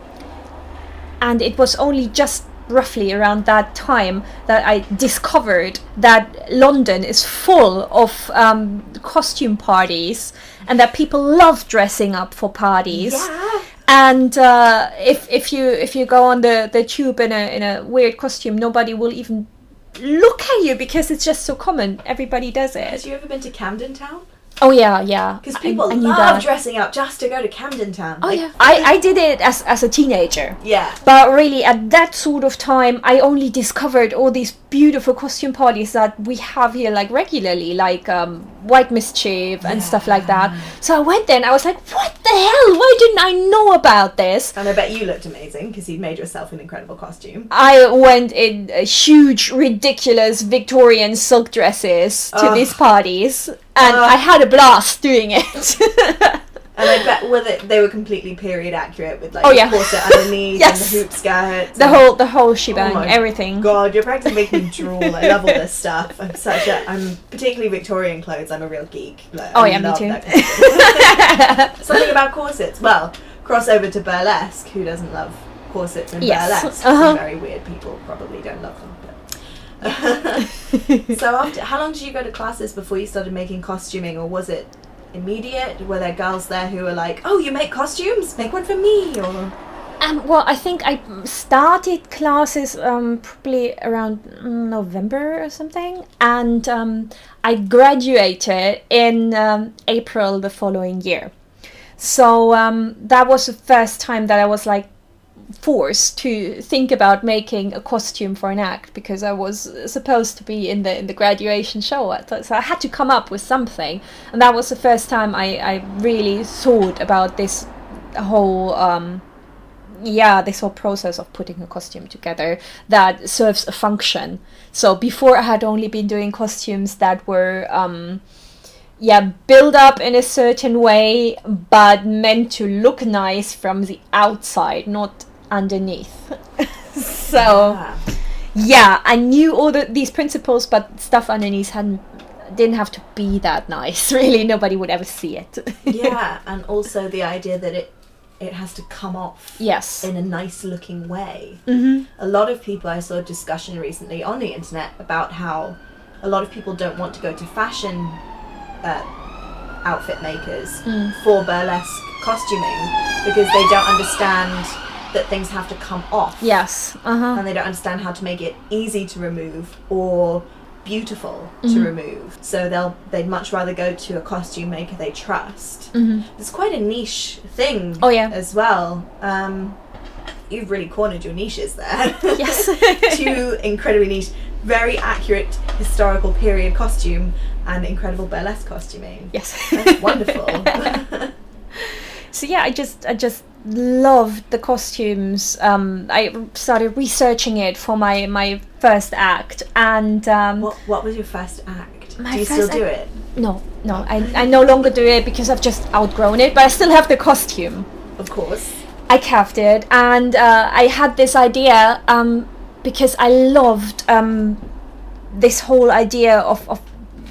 [1.22, 7.26] and it was only just roughly around that time that I discovered that London is
[7.26, 10.34] full of um, costume parties,
[10.70, 13.62] and that people love dressing up for parties Yeah.
[13.88, 17.64] and uh, if if you if you go on the, the tube in a in
[17.64, 19.48] a weird costume, nobody will even
[20.00, 22.00] look at you because it's just so common.
[22.06, 22.88] Everybody does it.
[22.88, 24.22] Have you ever been to Camden Town?
[24.62, 25.40] Oh yeah, yeah.
[25.42, 26.44] Because people I knew love that.
[26.44, 28.20] dressing up just to go to Camden Town.
[28.22, 30.58] Oh Like, yeah, I, I did it as as a teenager.
[30.64, 30.94] Yeah.
[31.06, 35.94] But really, at that sort of time, I only discovered all these beautiful costume parties
[35.94, 40.56] that we have here, like regularly, like um, White Mischief and stuff like that.
[40.82, 42.78] So I went there and I was like, what the hell?
[42.78, 44.56] Why didn't I know about this?
[44.56, 47.48] And I bet you looked amazing because you'd made yourself an incredible costume.
[47.52, 54.02] I went in uh, huge, ridiculous Victorian silk dresses to these parties, and Ugh.
[54.04, 55.78] I had a blast doing it.
[56.80, 59.70] And I bet with it they were completely period accurate with like Oh, the yeah.
[59.70, 60.80] corset underneath Yes.
[60.82, 61.74] and the hoop skirt.
[61.76, 63.60] the whole, the whole shebang, my everything.
[63.60, 65.04] God, you're practically making me drool.
[65.14, 66.18] I love all this stuff.
[66.22, 66.90] I'm such a.
[66.90, 68.50] I'm particularly Victorian clothes.
[68.50, 69.20] I'm a real geek.
[69.34, 70.08] Like, Oh, I yeah, me too.
[70.08, 71.84] that kind of thing.
[71.84, 72.80] Something about corsets.
[72.80, 73.12] Well,
[73.44, 74.70] crossover to burlesque.
[74.70, 75.36] Who doesn't love
[75.74, 76.62] corsets and Yes.
[76.62, 76.86] burlesque?
[76.86, 77.14] Uh-huh.
[77.16, 78.96] Very weird people probably don't love them.
[79.06, 79.39] But.
[81.18, 84.28] so after, how long did you go to classes before you started making costuming, or
[84.28, 84.68] was it
[85.14, 85.80] immediate?
[85.88, 88.38] Were there girls there who were like, "Oh, you make costumes?
[88.38, 89.52] Make one for me," or
[90.02, 97.10] Um, well, I think I started classes um, probably around November or something, and um,
[97.44, 101.32] I graduated in um, April the following year.
[101.96, 104.90] So um, that was the first time that I was like
[105.52, 110.44] forced to think about making a costume for an act because I was supposed to
[110.44, 112.16] be in the in the graduation show.
[112.42, 115.58] So I had to come up with something, and that was the first time I,
[115.58, 117.66] I really thought about this
[118.18, 118.74] whole.
[118.76, 119.22] Um,
[120.02, 122.58] yeah, this whole process of putting a costume together
[122.88, 124.40] that serves a function.
[124.72, 128.22] So before I had only been doing costumes that were um
[129.00, 134.88] yeah, built up in a certain way but meant to look nice from the outside,
[134.88, 136.14] not underneath.
[136.96, 137.98] so Ah.
[138.56, 142.02] yeah, I knew all the, these principles but stuff underneath hadn't
[142.56, 144.12] didn't have to be that nice.
[144.22, 145.58] Really nobody would ever see it.
[145.86, 147.92] yeah, and also the idea that it
[148.40, 150.04] it has to come off yes.
[150.04, 151.58] in a nice looking way.
[151.68, 152.08] Mhm.
[152.20, 155.76] A lot of people I saw a discussion recently on the internet about how
[156.24, 157.96] a lot of people don't want to go to fashion
[158.84, 159.04] uh,
[159.86, 161.12] outfit makers Mm.
[161.24, 162.80] for burlesque costuming
[163.26, 164.66] because they don't understand
[165.14, 166.96] that things have to come off Yes.
[167.04, 167.36] Uh-huh.
[167.38, 170.44] and they don't understand how to make it easy to remove or
[170.86, 171.86] beautiful to Mhm.
[171.86, 172.38] remove.
[172.42, 175.92] So they'll they'd much rather go to a costume maker they trust.
[175.94, 176.24] Mhm.
[176.40, 177.98] It's quite a niche thing.
[178.02, 178.30] Oh, yeah.
[178.32, 179.04] as well.
[179.22, 179.76] Um,
[180.50, 182.16] you've really cornered your niches there.
[182.24, 182.70] Yes.
[183.14, 184.30] Two incredibly niche,
[184.64, 187.34] very accurate historical period costume
[187.68, 189.30] and incredible burlesque costuming.
[189.34, 189.56] Yes.
[189.70, 190.48] That's wonderful.
[192.40, 195.58] so yeah, I just I just loved the costumes.
[195.62, 201.16] Um, I started researching it for my my first act, and um, what what was
[201.16, 202.18] your first act?
[202.20, 203.08] My Do you still do act- it?
[203.36, 206.70] no, no, I I no longer do it because I've just outgrown it, but I
[206.70, 207.86] still have the costume.
[208.18, 208.74] Of course.
[209.10, 212.48] I kept it, and uh, I had this idea um,
[212.84, 214.58] because I loved um,
[215.34, 216.80] this whole idea of, of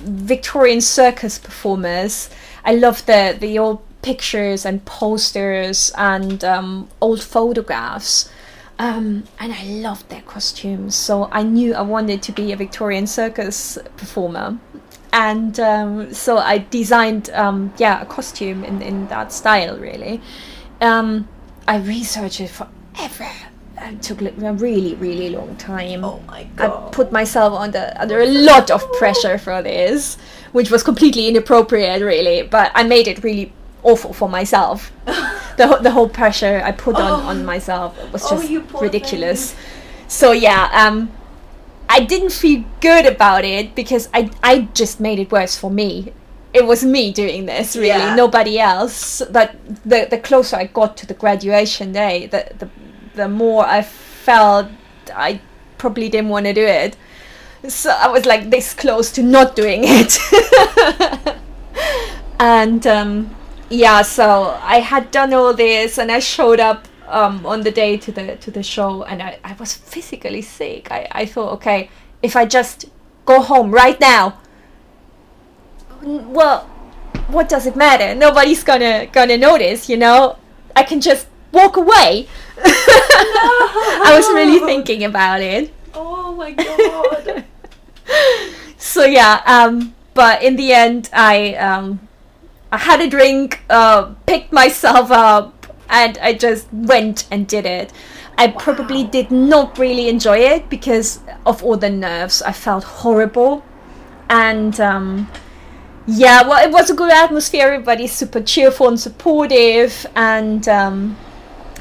[0.04, 2.30] Victorian circus performers.
[2.64, 8.30] I loved the the old pictures and posters and um, old photographs.
[8.78, 13.06] Um, and I loved their costumes, so I knew I wanted to be a Victorian
[13.06, 14.56] circus performer,
[15.12, 20.20] and um, so I designed, um, yeah, a costume in, in that style, really.
[20.80, 21.28] Um,
[21.66, 23.30] I researched it forever.
[23.80, 26.04] It took a really, really long time.
[26.04, 26.70] Oh my god!
[26.70, 30.16] I put myself under under a lot of pressure for this,
[30.52, 32.42] which was completely inappropriate, really.
[32.42, 34.92] But I made it really awful for myself.
[35.56, 37.28] the the whole pressure I put on Oh.
[37.30, 39.54] on myself was Oh, just poor ridiculous.
[40.08, 41.10] So yeah, um,
[41.88, 46.12] I didn't feel good about it because I I just made it worse for me.
[46.58, 48.14] it was me doing this really Yeah.
[48.18, 49.48] nobody else but
[49.92, 52.68] the the closer i got to the graduation day the the,
[53.20, 54.66] the more i felt
[55.26, 55.40] i
[55.82, 56.96] probably didn't want to do it
[57.68, 60.16] so i was like this close to not doing it
[62.40, 63.12] and um,
[63.68, 67.96] yeah so i had done all this and i showed up um, on the day
[67.96, 70.90] to the to the show and i, I was physically sick.
[70.90, 71.88] I, I thought okay
[72.22, 72.84] if i just
[73.24, 74.38] go home right now
[76.02, 76.68] well
[77.28, 78.14] what does it matter?
[78.14, 80.38] Nobody's gonna gonna notice you know?
[80.74, 82.28] I can just walk away.
[82.64, 85.72] I was really thinking about it.
[85.94, 87.44] Oh my god.
[88.78, 92.07] so yeah um but in the end i um
[92.72, 97.92] i had a drink uh picked myself up and i just went and did it.
[98.38, 102.40] I probably did not really enjoy it because of all the nerves.
[102.40, 103.64] I felt horrible.
[104.30, 105.28] And um
[106.06, 107.66] yeah well it was a good atmosphere.
[107.66, 110.06] Everybody's super cheerful and supportive.
[110.14, 111.16] And um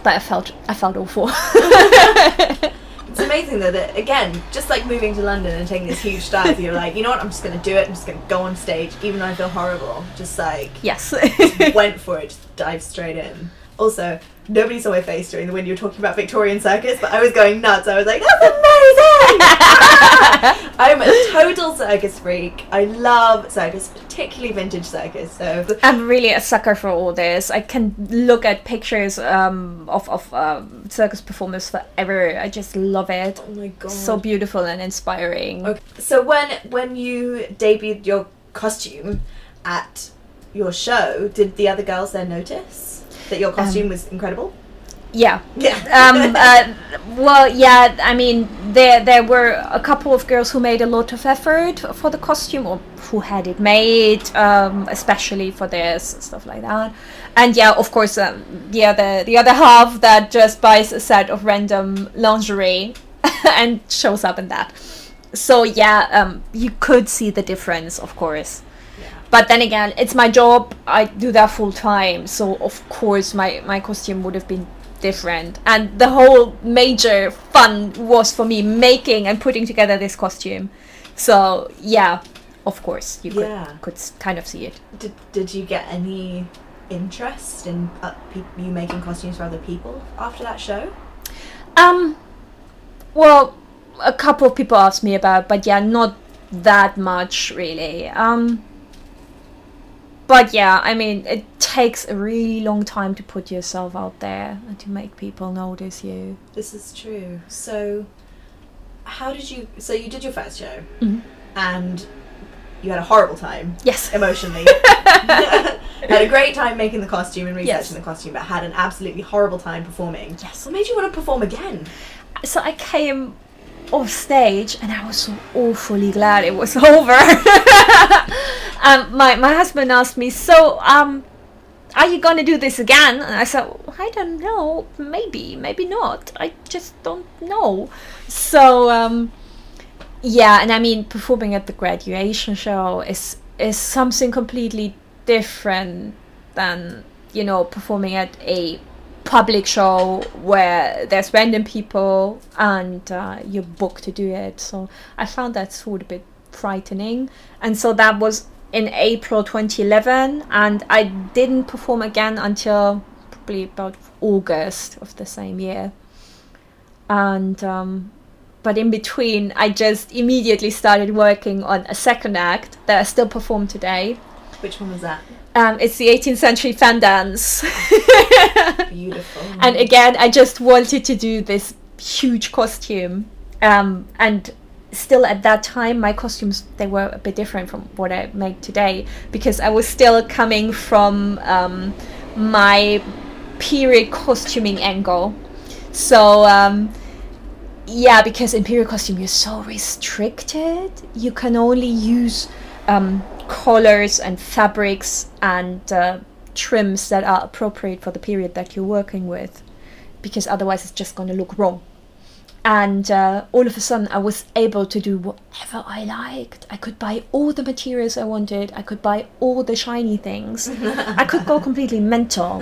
[0.04, 1.30] but i felt i felt awful
[3.18, 6.60] It's amazing though that again, just like moving to London and taking this huge dive,
[6.60, 8.56] you're like, you know what, I'm just gonna do it, I'm just gonna go on
[8.56, 10.06] stage, even though I feel horrible.
[10.16, 13.50] Just like yes just went for it, just dive straight in.
[13.80, 17.12] Also, nobody saw my face during the when you were talking about Victorian Circus, but
[17.12, 17.88] I was going nuts.
[17.88, 18.68] I was like, that's amazing!
[20.80, 22.66] I'm a total circus freak.
[22.72, 25.32] I love circus, particularly vintage circus.
[25.32, 27.50] So I'm really a sucker for all this.
[27.50, 32.40] I can look at pictures um, of of um, circus performers forever.
[32.40, 33.42] I just love it.
[33.48, 33.92] Oh my god.
[33.92, 35.66] So beautiful and inspiring.
[35.66, 35.82] Okay.
[35.98, 39.22] So when when you debuted your costume
[39.66, 40.12] at
[40.54, 42.97] your show, did the other girls there notice
[43.30, 44.54] that your costume Um, was incredible?
[45.14, 45.42] Yeah.
[45.56, 45.78] Yeah.
[46.02, 46.74] um, uh,
[47.16, 47.96] well, yeah.
[48.04, 51.80] I mean, there there were a couple of girls who made a lot of effort
[51.96, 56.62] for the costume, or who had it made, um, especially for this and stuff like
[56.62, 56.94] that.
[57.36, 61.30] And yeah, of course, um, the other the other half that just buys a set
[61.30, 62.94] of random lingerie
[63.48, 64.74] and shows up in that.
[65.34, 68.62] So yeah, um, you could see the difference, of course.
[69.30, 70.74] But then again, it's my job.
[70.88, 74.66] I do that full time, so of course my my costume would have been
[75.02, 75.60] different.
[75.66, 80.70] And the whole major fun was for me making and putting together this costume.
[81.16, 82.22] So yeah,
[82.66, 83.68] of course you could Yeah.
[83.82, 84.80] could s- kind of see it.
[84.98, 86.46] Did Did you get any
[86.90, 90.88] interest in uh, pe- you making costumes for other people after that show?
[91.76, 92.16] Um,
[93.14, 93.54] well,
[94.00, 96.16] a couple of people asked me about, but yeah, not
[96.52, 98.08] that much really.
[98.10, 98.64] Um,
[100.28, 104.60] but yeah, I mean, it takes a really long time to put yourself out there
[104.68, 106.38] and to make people notice you.
[106.54, 107.40] This is true.
[107.48, 108.06] So,
[109.04, 109.68] how did you?
[109.78, 111.22] So you did your first show, Mhm.
[111.56, 112.06] and
[112.84, 114.14] you had a horrible time Yes.
[114.20, 114.66] emotionally.
[115.28, 117.90] had a great time making the costume and researching Yes.
[117.90, 120.38] the costume, but had an absolutely horrible time performing.
[120.42, 120.66] Yes.
[120.66, 121.86] What made you want to perform again?
[122.44, 123.34] So I came
[123.92, 127.18] off stage and I was so awfully glad it was over.
[128.88, 131.24] Um, my my husband asked me, so um,
[131.96, 133.16] are you gonna do this again?
[133.16, 136.32] And I said, I don't know, maybe, maybe not.
[136.38, 137.90] I just don't know.
[138.28, 139.32] So um,
[140.22, 144.96] yeah, and I mean, performing at the graduation show is is something completely
[145.26, 146.16] different
[146.56, 148.80] than you know performing at a
[149.24, 154.62] public show where there's random people and uh, you're booked to do it.
[154.62, 157.30] So I found that sort of a bit frightening,
[157.62, 158.46] and so that was
[158.78, 165.60] in April 2011, and I didn't perform again until probably about August of the same
[165.60, 165.92] year.
[167.10, 168.12] And um,
[168.62, 173.28] but in between, I just immediately started working on a second act that I still
[173.28, 174.20] perform today.
[174.60, 175.22] Which one was that?
[175.56, 177.62] Um, it's the 18th century fan dance.
[178.90, 179.42] Beautiful.
[179.60, 183.26] and again, I just wanted to do this huge costume.
[183.60, 184.54] Um, and
[184.98, 188.62] still at that time, my costumes they were a bit different from what I make
[188.62, 191.94] today because I was still coming from um,
[192.36, 193.02] my
[193.60, 195.34] period costuming angle.
[195.92, 196.94] So um,
[197.86, 200.92] yeah, because in period costume you're so restricted.
[201.16, 202.48] You can only use
[202.88, 206.20] um, colors and fabrics and uh,
[206.54, 209.64] trims that are appropriate for the period that you're working with,
[210.22, 211.82] because otherwise it's just going to look wrong.
[212.68, 216.68] And uh, all of a sudden, I was able to do whatever I liked.
[216.70, 218.74] I could buy all the materials I wanted.
[218.76, 220.68] I could buy all the shiny things.
[221.22, 222.62] I could go completely mental.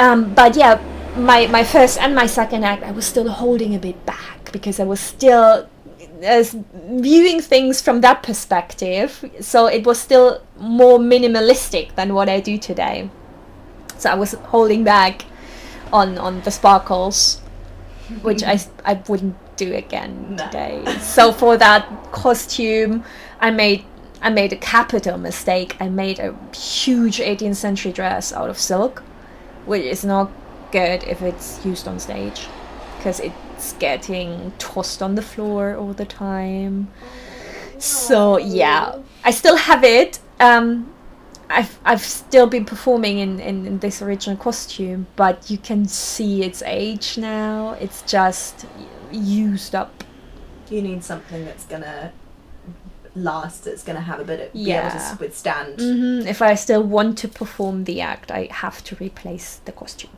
[0.00, 0.82] Um, but yeah,
[1.16, 4.80] my my first and my second act, I was still holding a bit back because
[4.80, 5.68] I was still
[6.26, 6.44] uh,
[6.90, 9.24] viewing things from that perspective.
[9.40, 13.08] So it was still more minimalistic than what I do today.
[13.98, 15.26] So I was holding back
[15.92, 17.40] on on the sparkles,
[18.22, 20.44] which I I wouldn't do again No.
[20.44, 20.84] today.
[21.00, 23.04] So for that costume,
[23.40, 23.84] I made
[24.20, 25.76] I made a capital mistake.
[25.80, 29.02] I made a huge 18th century dress out of silk,
[29.66, 30.30] which is not
[30.70, 32.46] good if it's used on stage
[32.96, 36.88] because it's getting tossed on the floor all the time.
[37.78, 40.20] So yeah, I still have it.
[40.38, 40.91] Um,
[41.58, 46.42] I've I've still been performing in, in, in this original costume, but you can see
[46.42, 47.76] its age now.
[47.80, 48.66] It's just
[49.12, 50.04] used up.
[50.70, 52.12] You need something that's gonna
[53.14, 53.64] last.
[53.64, 55.16] That's gonna have a bit of be able to Yeah.
[55.16, 55.78] withstand.
[55.80, 60.10] hmm If I still want to perform the act, I have to replace the costume.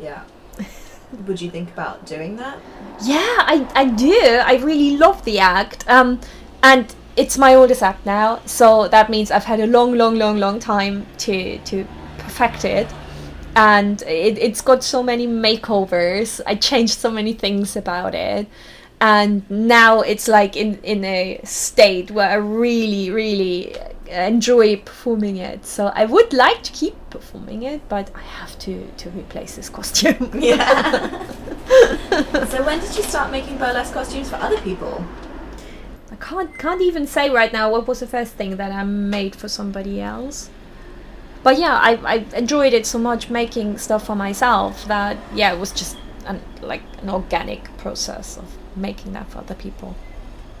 [0.00, 0.22] Yeah.
[1.26, 2.56] Would you think about doing that?
[3.02, 4.18] Yeah, I, I do.
[4.44, 5.84] I really love the act.
[5.88, 6.20] Um,
[6.62, 10.38] and it's my oldest act now, so that means I've had a long, long, long,
[10.38, 11.86] long time to to
[12.18, 12.88] perfect it.
[13.54, 16.40] And it, it's got so many makeovers.
[16.46, 18.46] I changed so many things about it.
[19.00, 23.76] And now it's like in, in a state where I really, really
[24.08, 25.66] enjoy performing it.
[25.66, 29.68] So I would like to keep performing it, but I have to, to replace this
[29.68, 30.30] costume.
[30.34, 31.26] Yeah.
[32.48, 35.04] so when did you start making burlesque costumes for other people?
[36.22, 39.48] Can't can't even say right now what was the first thing that I made for
[39.48, 40.48] somebody else.
[41.42, 45.58] But yeah, I, I enjoyed it so much making stuff for myself that yeah, it
[45.58, 48.44] was just an, like an organic process of
[48.76, 49.96] making that for other people.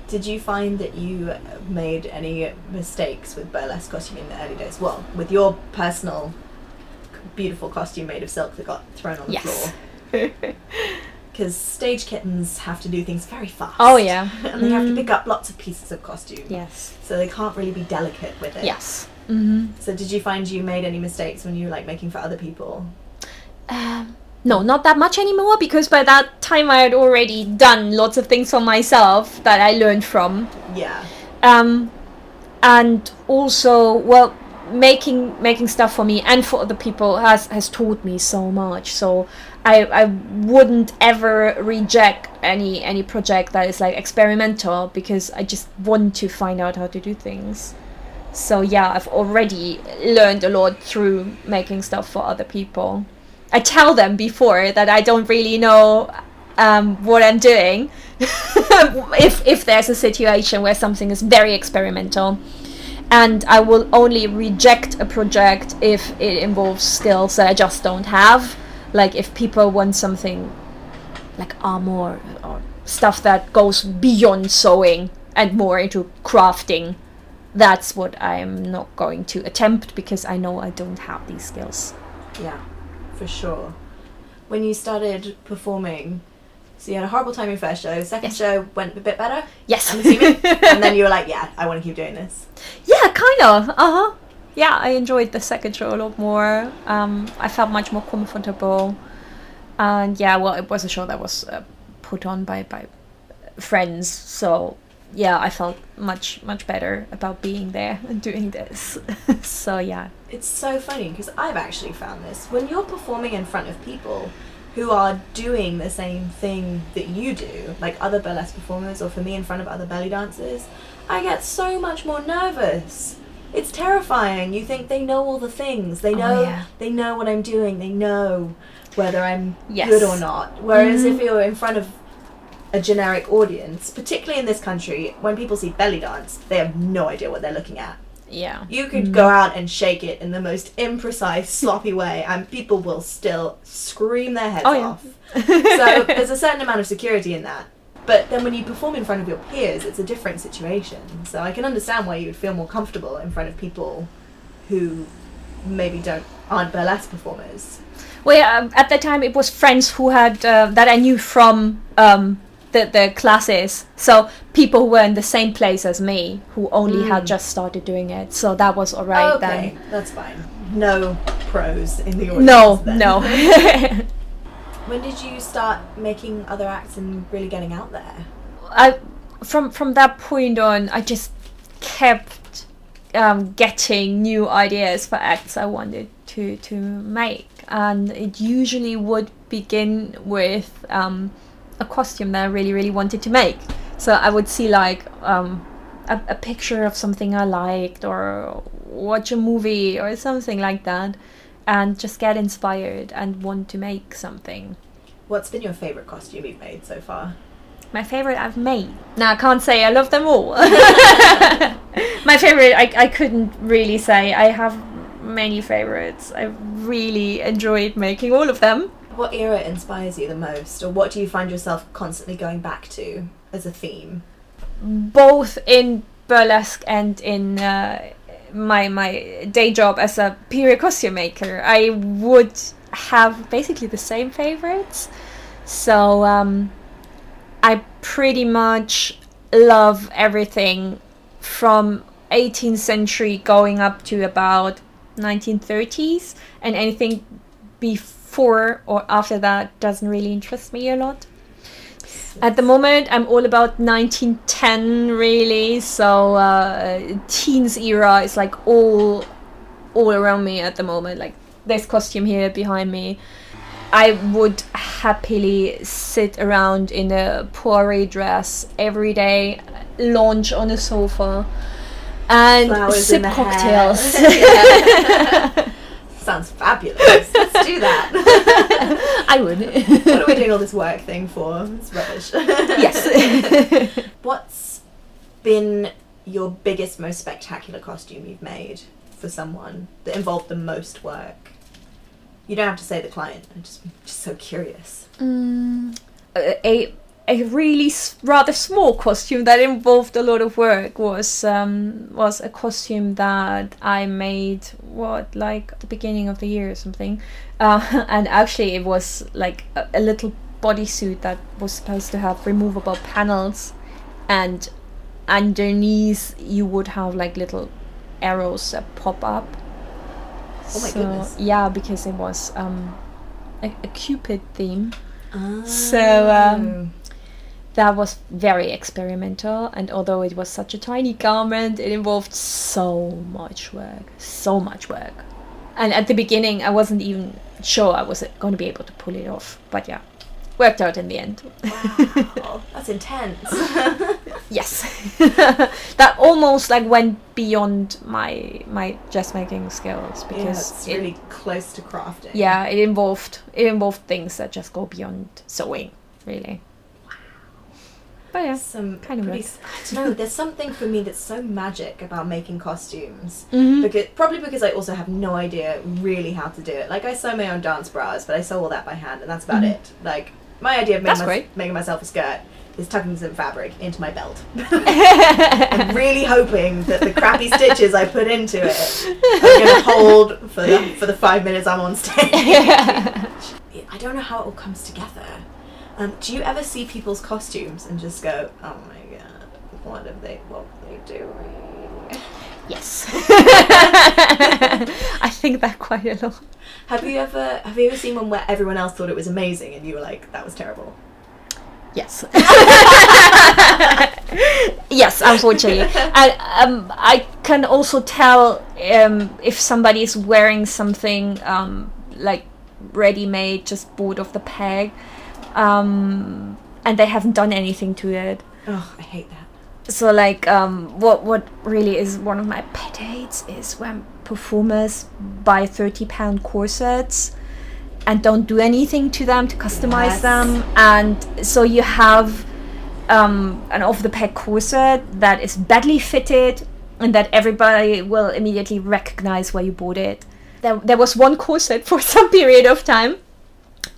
[0.08, 1.34] Did you find that you
[1.68, 4.80] made any mistakes with burlesque costume in the early days?
[4.80, 6.34] Well, with your personal
[7.36, 9.72] beautiful costume made of silk that got thrown on the Yes.
[10.10, 10.30] floor.
[11.32, 13.76] Because stage kittens have to do things very fast.
[13.80, 14.28] Oh, yeah.
[14.44, 14.96] and they have to Mhm.
[14.96, 16.44] pick up lots of pieces of costume.
[16.48, 16.92] yes.
[17.02, 18.64] So they can't really be delicate with it.
[18.64, 19.06] Yes.
[19.28, 22.18] hmm So did you find you made any mistakes when you were like making for
[22.18, 22.84] other people?
[23.68, 28.16] Um, no, not that much anymore because by that time I had already done lots
[28.18, 30.48] of things for myself that I learned from.
[30.74, 31.04] Yeah.
[31.42, 31.90] um,
[32.62, 34.34] and also well
[34.70, 38.92] making making stuff for me and for other people has has taught me so much
[38.92, 39.26] so
[39.64, 45.68] I, I wouldn't ever reject any any project that is like experimental because I just
[45.78, 47.74] want to find out how to do things.
[48.32, 53.04] So yeah, I've already learned a lot through making stuff for other people.
[53.52, 56.10] I tell them before that I don't really know
[56.58, 57.90] um, what I'm doing.
[58.18, 62.38] if if there's a situation where something is very experimental,
[63.10, 68.06] and I will only reject a project if it involves skills that I just don't
[68.06, 68.56] have.
[68.92, 70.50] Like if people want something
[71.38, 76.96] like armor or stuff that goes beyond sewing and more into crafting,
[77.54, 81.94] that's what I'm not going to attempt because I know I don't have these skills.
[82.40, 82.60] Yeah,
[83.14, 83.74] for sure.
[84.48, 86.20] When you started performing,
[86.76, 88.02] so you had a horrible time in your first show.
[88.02, 88.36] Second Yes.
[88.36, 89.92] show went a bit better, Yes.
[89.92, 92.46] I'm assuming, and then you were like, "Yeah, I want to keep doing this."
[92.84, 93.68] Yeah, kind of.
[93.70, 94.12] Uh huh.
[94.54, 96.70] Yeah, I enjoyed the second show a lot more.
[96.86, 98.96] Um, I felt much more comfortable,
[99.78, 101.64] and yeah, well, it was a show that was uh,
[102.02, 102.86] put on by by
[103.58, 104.76] friends, so
[105.14, 108.98] yeah, I felt much much better about being there and doing this.
[109.42, 113.68] so yeah, It's so funny because I've actually found this when you're performing in front
[113.68, 114.30] of people
[114.74, 119.20] who are doing the same thing that you do, like other burlesque performers, or for
[119.22, 120.66] me in front of other belly dancers,
[121.08, 123.16] I get so much more nervous.
[123.52, 124.52] It's terrifying.
[124.54, 126.00] You think they know all the things.
[126.00, 126.64] They Oh, know yeah.
[126.78, 127.78] they know what I'm doing.
[127.78, 128.54] They know
[128.94, 129.88] whether I'm Yes.
[129.88, 130.62] good or not.
[130.62, 131.14] Whereas Mhm.
[131.14, 131.88] if you're in front of
[132.72, 137.08] a generic audience, particularly in this country, when people see belly dance, they have no
[137.08, 137.96] idea what they're looking at.
[138.34, 142.50] yeah, You could go out and shake it in the most imprecise, sloppy way, and
[142.50, 144.86] people will still scream their heads Oh, yeah.
[144.86, 145.04] off.
[145.34, 147.66] so there's a certain amount of security in that.
[148.04, 151.00] But then when you perform in front of your peers, it's a different situation.
[151.24, 154.08] So I can understand why you would feel more comfortable in front of people
[154.68, 155.06] who
[155.66, 157.80] maybe don't aren't burlesque performers.
[158.24, 161.16] Well, yeah, um, at the time it was friends who had uh, that I knew
[161.18, 162.40] from um,
[162.72, 163.86] the the classes.
[163.96, 167.26] So people who were in the same place as me who only had Mm.
[167.26, 168.32] just started doing it.
[168.32, 169.58] So that was alright then.
[169.58, 170.36] okay, that's fine.
[170.74, 171.16] No
[171.50, 172.30] pros in the then.
[172.30, 172.46] audience.
[172.46, 172.98] No, then.
[172.98, 174.04] no.
[174.86, 178.26] when did you start making other acts and really getting out there?
[178.70, 178.98] I
[179.44, 181.30] from from that point on, I just
[181.80, 182.66] kept
[183.14, 189.30] um, getting new ideas for acts I wanted to to make, and it usually would
[189.48, 191.30] begin with um,
[191.78, 193.58] a costume that I really really wanted to make.
[193.98, 195.64] So I would see like um,
[196.08, 201.16] a, a picture of something I liked, or watch a movie or something like that,
[201.66, 204.76] and just get inspired and want to make something.
[205.28, 207.34] What's been your favorite costume you've made so far?
[207.92, 208.88] My favorite I've made.
[209.16, 210.50] Now I can't say I love them all.
[212.24, 214.32] My favorite I, I couldn't really say.
[214.32, 214.76] I have
[215.22, 216.32] many favorites.
[216.32, 218.90] I really enjoyed making all of them.
[219.14, 222.88] What era inspires you the most, or what do you find yourself constantly going back
[222.90, 224.22] to as a theme?
[224.82, 228.12] Both in burlesque and in uh,
[228.52, 232.58] my my day job as a period costume maker, I would
[232.92, 235.08] have basically the same favorites.
[235.64, 236.70] So um,
[237.62, 239.18] I pretty much
[239.52, 241.00] love everything
[241.40, 244.80] from 18th century going up to about
[245.16, 247.24] 1930s, and anything
[247.80, 251.26] before or after that doesn't really interest me a lot.
[252.40, 255.80] At the moment, I'm all about 1910, really.
[255.80, 259.24] So uh, teens era is like all
[259.94, 261.18] all around me at the moment.
[261.18, 261.34] Like
[261.66, 263.18] this costume here behind me.
[263.92, 269.60] I would happily sit around in a Poiret dress every day,
[269.98, 271.44] lounge on a sofa,
[272.30, 273.44] and Flowers sip in the hair.
[273.44, 274.14] cocktails.
[276.22, 276.98] Sounds fabulous.
[277.34, 279.24] Let's do that.
[279.28, 279.58] I would.
[279.60, 281.68] what are we doing all this work thing for?
[281.78, 282.32] It's rubbish.
[282.32, 284.08] yes.
[284.22, 284.82] What's
[285.42, 285.90] been
[286.24, 288.82] your biggest, most spectacular costume you've made
[289.18, 291.50] for someone that involved the most work?
[292.46, 293.46] You don't have to say the client.
[293.54, 295.08] I'm just, just so curious.
[295.18, 295.98] Mm,
[296.36, 296.94] a
[297.28, 302.40] a really s- rather small costume that involved a lot of work was um, was
[302.40, 307.22] a costume that I made what like at the beginning of the year or something,
[307.60, 312.44] uh, and actually it was like a, a little bodysuit that was supposed to have
[312.46, 313.72] removable panels,
[314.28, 314.68] and
[315.28, 317.70] underneath you would have like little
[318.20, 319.46] arrows that pop up.
[320.74, 321.36] Oh my So, goodness.
[321.38, 322.94] Yeah, because it was um,
[323.62, 324.92] a, a cupid theme
[325.34, 325.64] Oh.
[325.64, 326.92] So, um,
[327.74, 333.10] that was very experimental and although it was such a tiny garment it involved so
[333.32, 335.24] much work so much work
[335.76, 338.92] and at the beginning i wasn't even sure i was going to be able to
[338.94, 340.00] pull it off but yeah
[340.58, 343.48] worked out in the end wow, that's intense.
[344.50, 345.16] yes
[345.96, 351.72] that almost like went beyond my my dressmaking skills yeah, because it's it, really close
[351.72, 352.30] to crafting.
[352.34, 355.90] yeah it involved it involved things that just go beyond sewing
[356.26, 356.60] really
[358.32, 359.44] but yeah Some Kind of pretty.
[359.44, 360.14] I don't know.
[360.14, 363.46] There's something for me that's so magic about making costumes.
[363.52, 363.82] Mhm.
[363.82, 366.88] Because probably because I also have no idea really how to do it.
[366.90, 369.30] Like I sew my own dance bras, but I sew all that by hand, and
[369.30, 369.72] that's about Mhm.
[369.72, 369.90] it.
[370.02, 372.40] Like my idea of making, my, making myself a skirt
[372.78, 374.40] is tucking some fabric into my belt.
[374.56, 380.38] I'm really hoping that the crappy stitches I put into it are going to hold
[380.52, 382.30] for the, for the five minutes I'm on stage.
[382.32, 385.26] I don't know how it all comes together.
[385.98, 389.48] Um, do you ever see people's costumes and just go, "Oh my god,
[389.84, 390.40] what have they?
[390.48, 392.20] What are they doing?"
[392.68, 393.06] Yes.
[395.20, 396.40] I think that quite a lot.
[396.86, 399.74] Have you ever have you ever seen one where everyone else thought it was amazing
[399.74, 400.94] and you were like, "That was terrible"?
[401.94, 402.24] Yes.
[404.90, 405.90] yes, unfortunately.
[406.14, 412.46] And um, I can also tell um, if somebody is wearing something um, like
[412.92, 414.92] ready made, just bought off the peg,
[415.54, 418.42] um, and they haven't done anything to it.
[418.66, 419.92] Oh, I hate that.
[419.92, 425.06] So like um what what really is one of my pet hates is when performers
[425.44, 427.32] buy 30 pound corsets
[428.06, 430.22] and don't do anything to them to customize Yes.
[430.22, 432.46] them and so you have
[433.08, 436.62] um an off the peg corset that is badly fitted
[437.00, 440.24] and that everybody will immediately recognize where you bought it
[440.60, 443.16] there, there was one corset for some period of time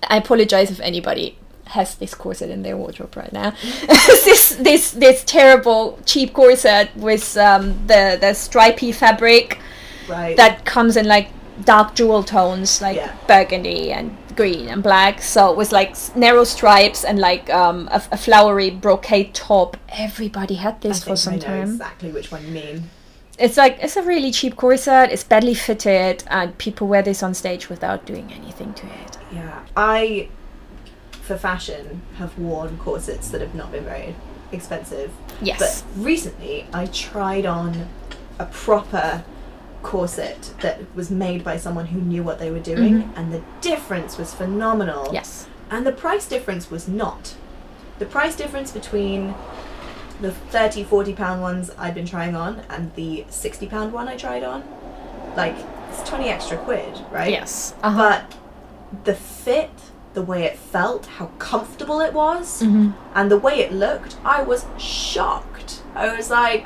[0.09, 1.37] I apologize if anybody
[1.67, 3.51] has this corset in their wardrobe right now.
[4.25, 9.59] this this this terrible cheap corset with um, the the stripy fabric
[10.07, 10.37] Right.
[10.37, 11.29] that comes in like
[11.63, 13.11] dark jewel tones like Yeah.
[13.27, 15.21] burgundy and green and black.
[15.21, 19.77] So with like narrow stripes and like um, a, a flowery brocade top.
[19.89, 21.61] Everybody had I this for some I know time.
[21.71, 22.89] exactly which one you mean.
[23.39, 25.11] It's like it's a really cheap corset.
[25.11, 29.17] It's badly fitted, and people wear this on stage without doing anything to it.
[29.33, 30.29] Yeah, I,
[31.25, 34.15] for fashion, have worn corsets that have not been very
[34.51, 35.11] expensive.
[35.41, 35.59] Yes.
[35.81, 37.87] But recently, I tried on
[38.39, 39.23] a proper
[39.83, 43.17] corset that was made by someone who knew what they were doing, Mhm.
[43.17, 45.09] and the difference was phenomenal.
[45.11, 45.47] yes.
[45.69, 47.33] And the price difference was not.
[47.97, 49.33] The price difference between
[50.21, 54.15] the 30, 40 pound ones I'd been trying on and the 60 pound one I
[54.15, 54.63] tried on,
[55.35, 55.55] like,
[55.89, 57.31] it's 20 extra quid, right?
[57.31, 57.73] Yes.
[57.83, 57.97] Uh-huh.
[57.97, 58.35] But
[59.05, 59.71] the fit,
[60.15, 62.93] the way it felt, how comfortable it was, Mhm.
[63.13, 65.81] and the way it looked, I was shocked.
[65.95, 66.65] I was like,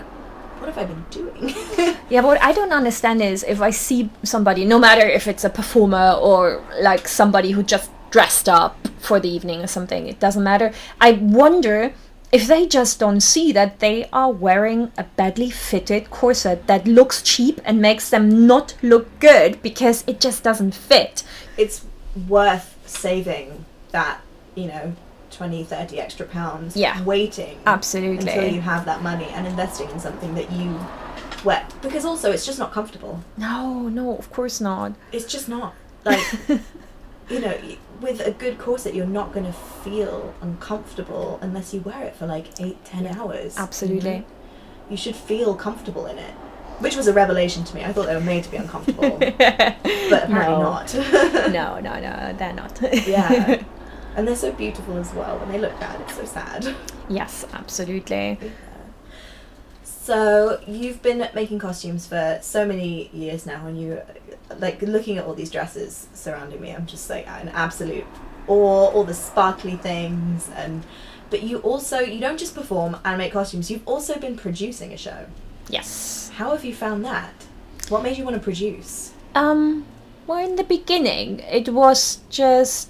[0.60, 1.56] what have I been doing?
[2.10, 5.44] Yeah, but what I don't understand is if I see somebody, no matter if it's
[5.44, 10.20] a performer or like somebody who just dressed up for the evening or something, it
[10.20, 10.72] doesn't matter.
[11.00, 11.94] I wonder
[12.32, 17.22] if they just don't see that they are wearing a badly fitted corset that looks
[17.22, 21.24] cheap and makes them not look good because it just doesn't fit.
[21.58, 21.86] it's
[22.28, 24.22] worth saving that,
[24.56, 24.94] you know,
[25.32, 27.02] 20, 30 extra pounds Yeah.
[27.04, 28.28] waiting Absolutely.
[28.28, 30.80] until you have that money and investing in something that you
[31.44, 31.66] wear.
[31.82, 33.24] Because also, it's just not comfortable.
[33.38, 34.94] No, no, of course not.
[35.12, 35.74] It's just not.
[36.06, 36.24] Like,
[37.30, 37.56] you know,
[38.02, 42.26] with a good corset, you're not going to feel uncomfortable unless you wear it for
[42.26, 43.54] like eight, ten hours.
[43.56, 43.64] you know?
[43.64, 44.26] Absolutely.
[44.90, 46.34] You should feel comfortable in it.
[46.80, 47.84] Which was a revelation to me.
[47.84, 50.62] I thought they were made to be uncomfortable, but apparently No.
[50.62, 50.94] not.
[51.52, 52.80] no, no, no, they're not.
[53.08, 53.62] yeah.
[54.16, 55.38] And they're so beautiful as well.
[55.40, 56.76] When they look bad, it's so sad.
[57.10, 58.38] yes, absolutely.
[59.84, 64.02] So you've been making costumes for so many years now, and you
[64.58, 66.72] like looking at all these dresses surrounding me.
[66.72, 68.06] I'm just like an absolute
[68.48, 70.84] awe, all the sparkly things, and
[71.30, 73.70] but you also you don't just perform and make costumes.
[73.70, 75.28] You've also been producing a show.
[75.70, 76.32] Yes.
[76.36, 77.34] How have you found that?
[77.90, 79.14] What made you want to produce?
[79.36, 79.86] Um,
[80.28, 82.90] well, in the beginning, it was just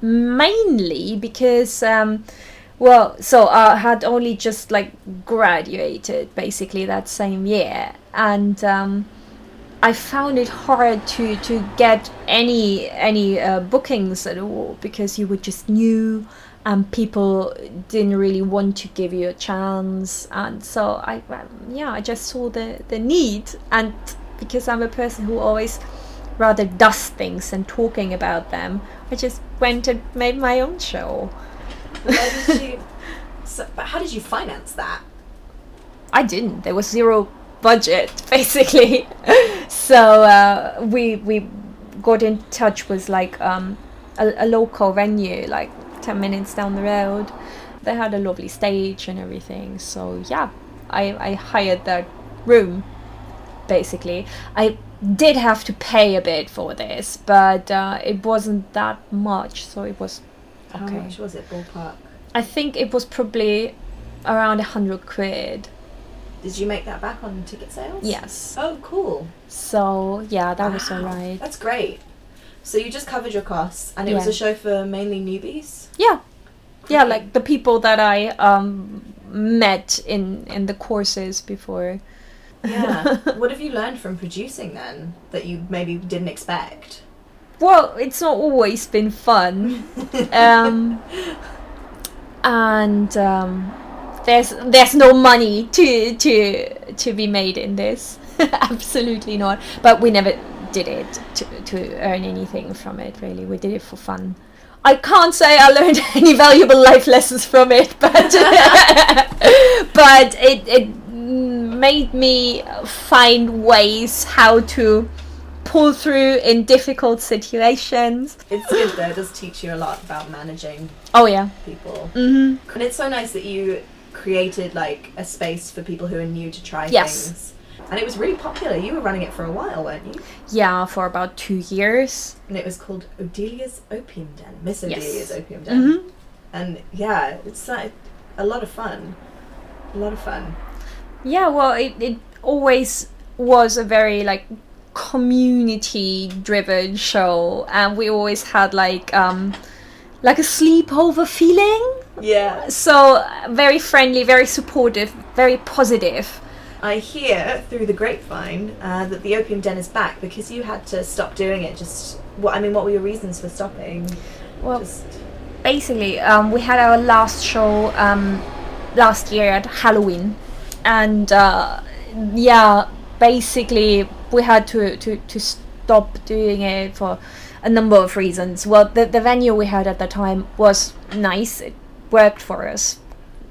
[0.00, 2.24] mainly because, um,
[2.78, 4.92] well, so I had only just like
[5.24, 9.06] graduated basically that same year, and um,
[9.82, 15.26] I found it hard to to get any any uh, bookings at all because you
[15.26, 16.26] were just new.
[16.68, 17.54] And people
[17.88, 22.26] didn't really want to give you a chance, and so I, um, yeah, I just
[22.26, 23.94] saw the the need, and
[24.38, 25.80] because I'm a person who always
[26.36, 31.30] rather does things than talking about them, I just went and made my own show.
[32.48, 32.78] You?
[33.44, 35.00] So, but how did you finance that?
[36.12, 36.64] I didn't.
[36.64, 37.28] There was zero
[37.62, 39.08] budget, basically.
[39.68, 41.48] so uh, we we
[42.02, 43.76] got in touch with like um,
[44.18, 45.70] a, a local venue, like
[46.02, 47.30] ten minutes down the road.
[47.82, 49.78] They had a lovely stage and everything.
[49.78, 50.50] So yeah,
[50.90, 52.06] I I hired that
[52.46, 52.84] room.
[53.68, 54.26] Basically,
[54.56, 54.78] I
[55.14, 59.82] did have to pay a bit for this, but uh, it wasn't that much, so
[59.82, 60.22] it was
[60.72, 61.94] How much was it ballpark?
[62.34, 63.74] I think it was probably
[64.24, 65.68] around a hundred quid.
[66.42, 68.04] Did you make that back on ticket sales?
[68.04, 68.56] Yes.
[68.58, 69.26] Oh, cool.
[69.48, 71.38] So yeah, that was alright.
[71.40, 72.00] That's great.
[72.68, 75.86] So you just covered your costs, and it was a show for mainly newbies.
[75.96, 76.20] Yeah,
[76.86, 82.00] yeah, like the people that I um met in in the courses before.
[82.62, 83.16] Yeah.
[83.40, 87.00] what have you learned from producing then that you maybe didn't expect?
[87.58, 89.88] Well, it's not always been fun.
[90.32, 91.00] um,
[92.44, 93.72] and um,
[94.26, 98.18] there's there's no money to to to be made in this.
[98.38, 99.58] Absolutely not.
[99.80, 100.38] But we never
[100.72, 103.16] did it to to earn anything from it.
[103.22, 104.34] Really, we did it for fun.
[104.84, 108.12] I can't say I learned any valuable life lessons from it, but
[109.94, 115.08] but it it made me find ways how to
[115.64, 118.38] pull through in difficult situations.
[118.50, 119.10] It's good though.
[119.10, 121.50] It does teach you a lot about managing Oh yeah.
[121.66, 122.70] people, Mm-hmm.
[122.72, 126.50] and it's so nice that you created like a space for people who are new
[126.50, 127.26] to try Yes.
[127.26, 127.52] things.
[127.90, 128.76] And it was really popular.
[128.76, 130.20] You were running it for a while, weren't you?
[130.50, 132.36] Yeah, for about two years.
[132.48, 135.02] And it was called Odelia's Opium Den, Miss Yes.
[135.02, 135.82] Odelia's Opium Den.
[135.82, 136.08] Mm-hmm.
[136.52, 137.90] And yeah, it's uh,
[138.36, 139.16] a lot of fun.
[139.94, 140.54] A lot of fun.
[141.24, 143.08] Yeah, well, it, it always
[143.38, 144.44] was a very like
[144.94, 149.54] community driven show, and we always had like um
[150.22, 151.94] like a sleepover feeling.
[152.20, 152.68] Yeah.
[152.68, 156.40] So very friendly, very supportive, very positive.
[156.80, 160.86] I hear through the grapevine uh, that the Opium Den is back because you had
[160.88, 161.76] to stop doing it.
[161.76, 164.08] Just what I mean, what were your reasons for stopping?
[164.62, 165.04] Well, Just
[165.62, 168.40] basically, um, we had our last show um,
[168.94, 170.36] last year at Halloween,
[170.84, 171.80] and uh,
[172.32, 177.18] yeah, basically we had to, to, to stop doing it for
[177.62, 178.66] a number of reasons.
[178.66, 181.74] Well, the, the venue we had at the time was nice; it
[182.12, 183.00] worked for us,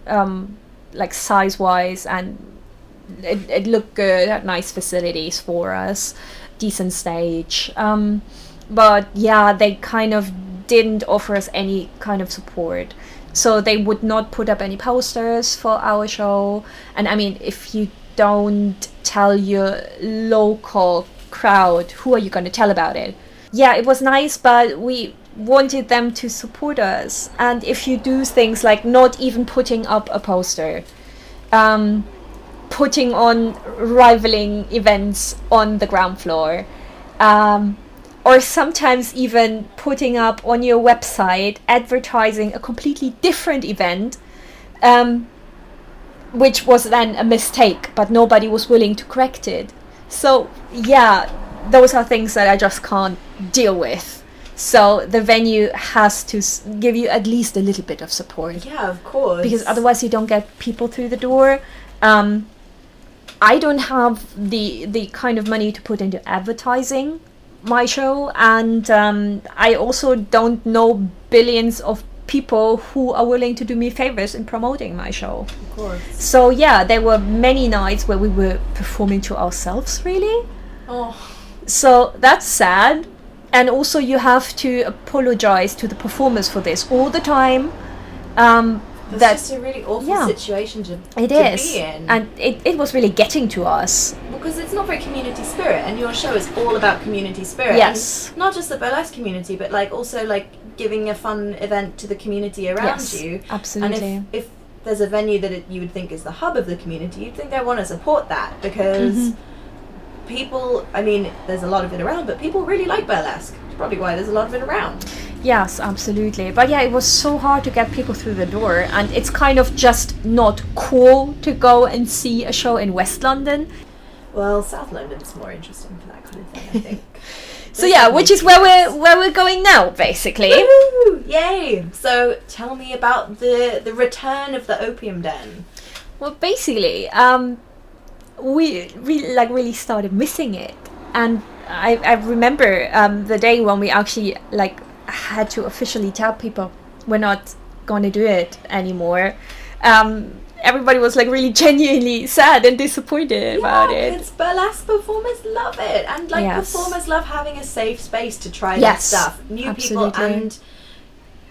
[0.05, 0.57] um,
[0.93, 2.37] like size wise, and
[3.23, 4.29] it, it looked good.
[4.29, 6.13] Had nice facilities for us,
[6.57, 7.71] decent stage.
[7.75, 8.21] Um,
[8.69, 10.31] but yeah, they kind of
[10.67, 12.93] didn't offer us any kind of support.
[13.33, 16.65] So they would not put up any posters for our show.
[16.95, 22.51] And I mean, if you don't tell your local crowd, who are you going to
[22.51, 23.15] tell about it?
[23.51, 27.29] Yeah, it was nice, but we wanted them to support us.
[27.37, 30.83] And if you do things like not even putting up a poster,
[31.51, 32.05] um,
[32.69, 36.65] putting on rivaling events on the ground floor,
[37.19, 37.77] um,
[38.25, 44.17] or sometimes even putting up on your website advertising a completely different event,
[44.83, 45.27] um,
[46.33, 49.71] which was then a mistake, but nobody was willing to correct it.
[50.09, 51.29] So, yeah,
[51.71, 53.17] those are things that I just can't
[53.51, 54.23] deal with.
[54.55, 58.65] So the venue has to s- give you at least a little bit of support
[58.65, 59.43] Yeah, of course.
[59.43, 61.59] because otherwise you don't get people through the door.
[62.01, 62.47] Um,
[63.41, 67.19] I don't have the the kind of money to put into advertising
[67.63, 73.65] my show, and um, I also don't know billions of people who are willing to
[73.65, 75.45] do me favors in promoting my show.
[75.49, 76.01] of course.
[76.11, 80.45] So yeah, there were many nights where we were performing to ourselves, really.
[80.87, 81.15] Oh,
[81.65, 83.07] So that's sad.
[83.53, 87.71] And also, you have to apologize to the performers for this all the time.
[88.35, 90.25] Um, that's that's just a really awful yeah.
[90.27, 92.09] situation to, it to is, be in.
[92.09, 94.15] and it, it was really getting to us.
[94.31, 97.77] because it's not very community spirit, and your show is all about community spirit.
[97.77, 98.29] Yes.
[98.29, 100.47] And not just the burlesque community, but like also like
[100.77, 103.41] giving a fun event to the community around yes, you.
[103.49, 104.15] absolutely.
[104.15, 104.49] And if, if
[104.83, 107.35] there's a venue that it, you would think is the hub of the community, you'd
[107.35, 109.35] think they want to support that because Mhm.
[110.27, 113.55] people, I mean, there's a lot of it around, but people really like burlesque.
[113.67, 115.05] It's probably why there's a lot of it around.
[115.43, 116.51] Yes, absolutely.
[116.51, 119.59] But yeah, it was so hard to get people through the door, and it's kind
[119.59, 123.69] of just not cool to go and see a show in West London.
[124.33, 127.01] Well, South London's more interesting for that kind of thing, I think.
[127.73, 130.49] So yeah, which is where we're where we're going now, basically.
[130.49, 131.23] Woo!
[131.27, 131.85] Yay!
[131.91, 135.65] So tell me about the the return of the opium den.
[136.19, 137.59] Well, basically, um,
[138.41, 140.73] we really like really started missing it,
[141.13, 144.79] and I I remember um, the day when we actually like
[145.11, 146.71] had to officially tell people
[147.07, 147.55] we're not
[147.85, 149.35] going to do it anymore.
[149.83, 150.31] Um,
[150.61, 154.11] everybody was like really genuinely sad and disappointed about yeah, it.
[154.13, 156.71] because burlesque performers love it, and like Yes.
[156.73, 159.41] performers love having a safe space to try Yes, their stuff.
[159.49, 160.11] New absolutely.
[160.11, 160.59] people and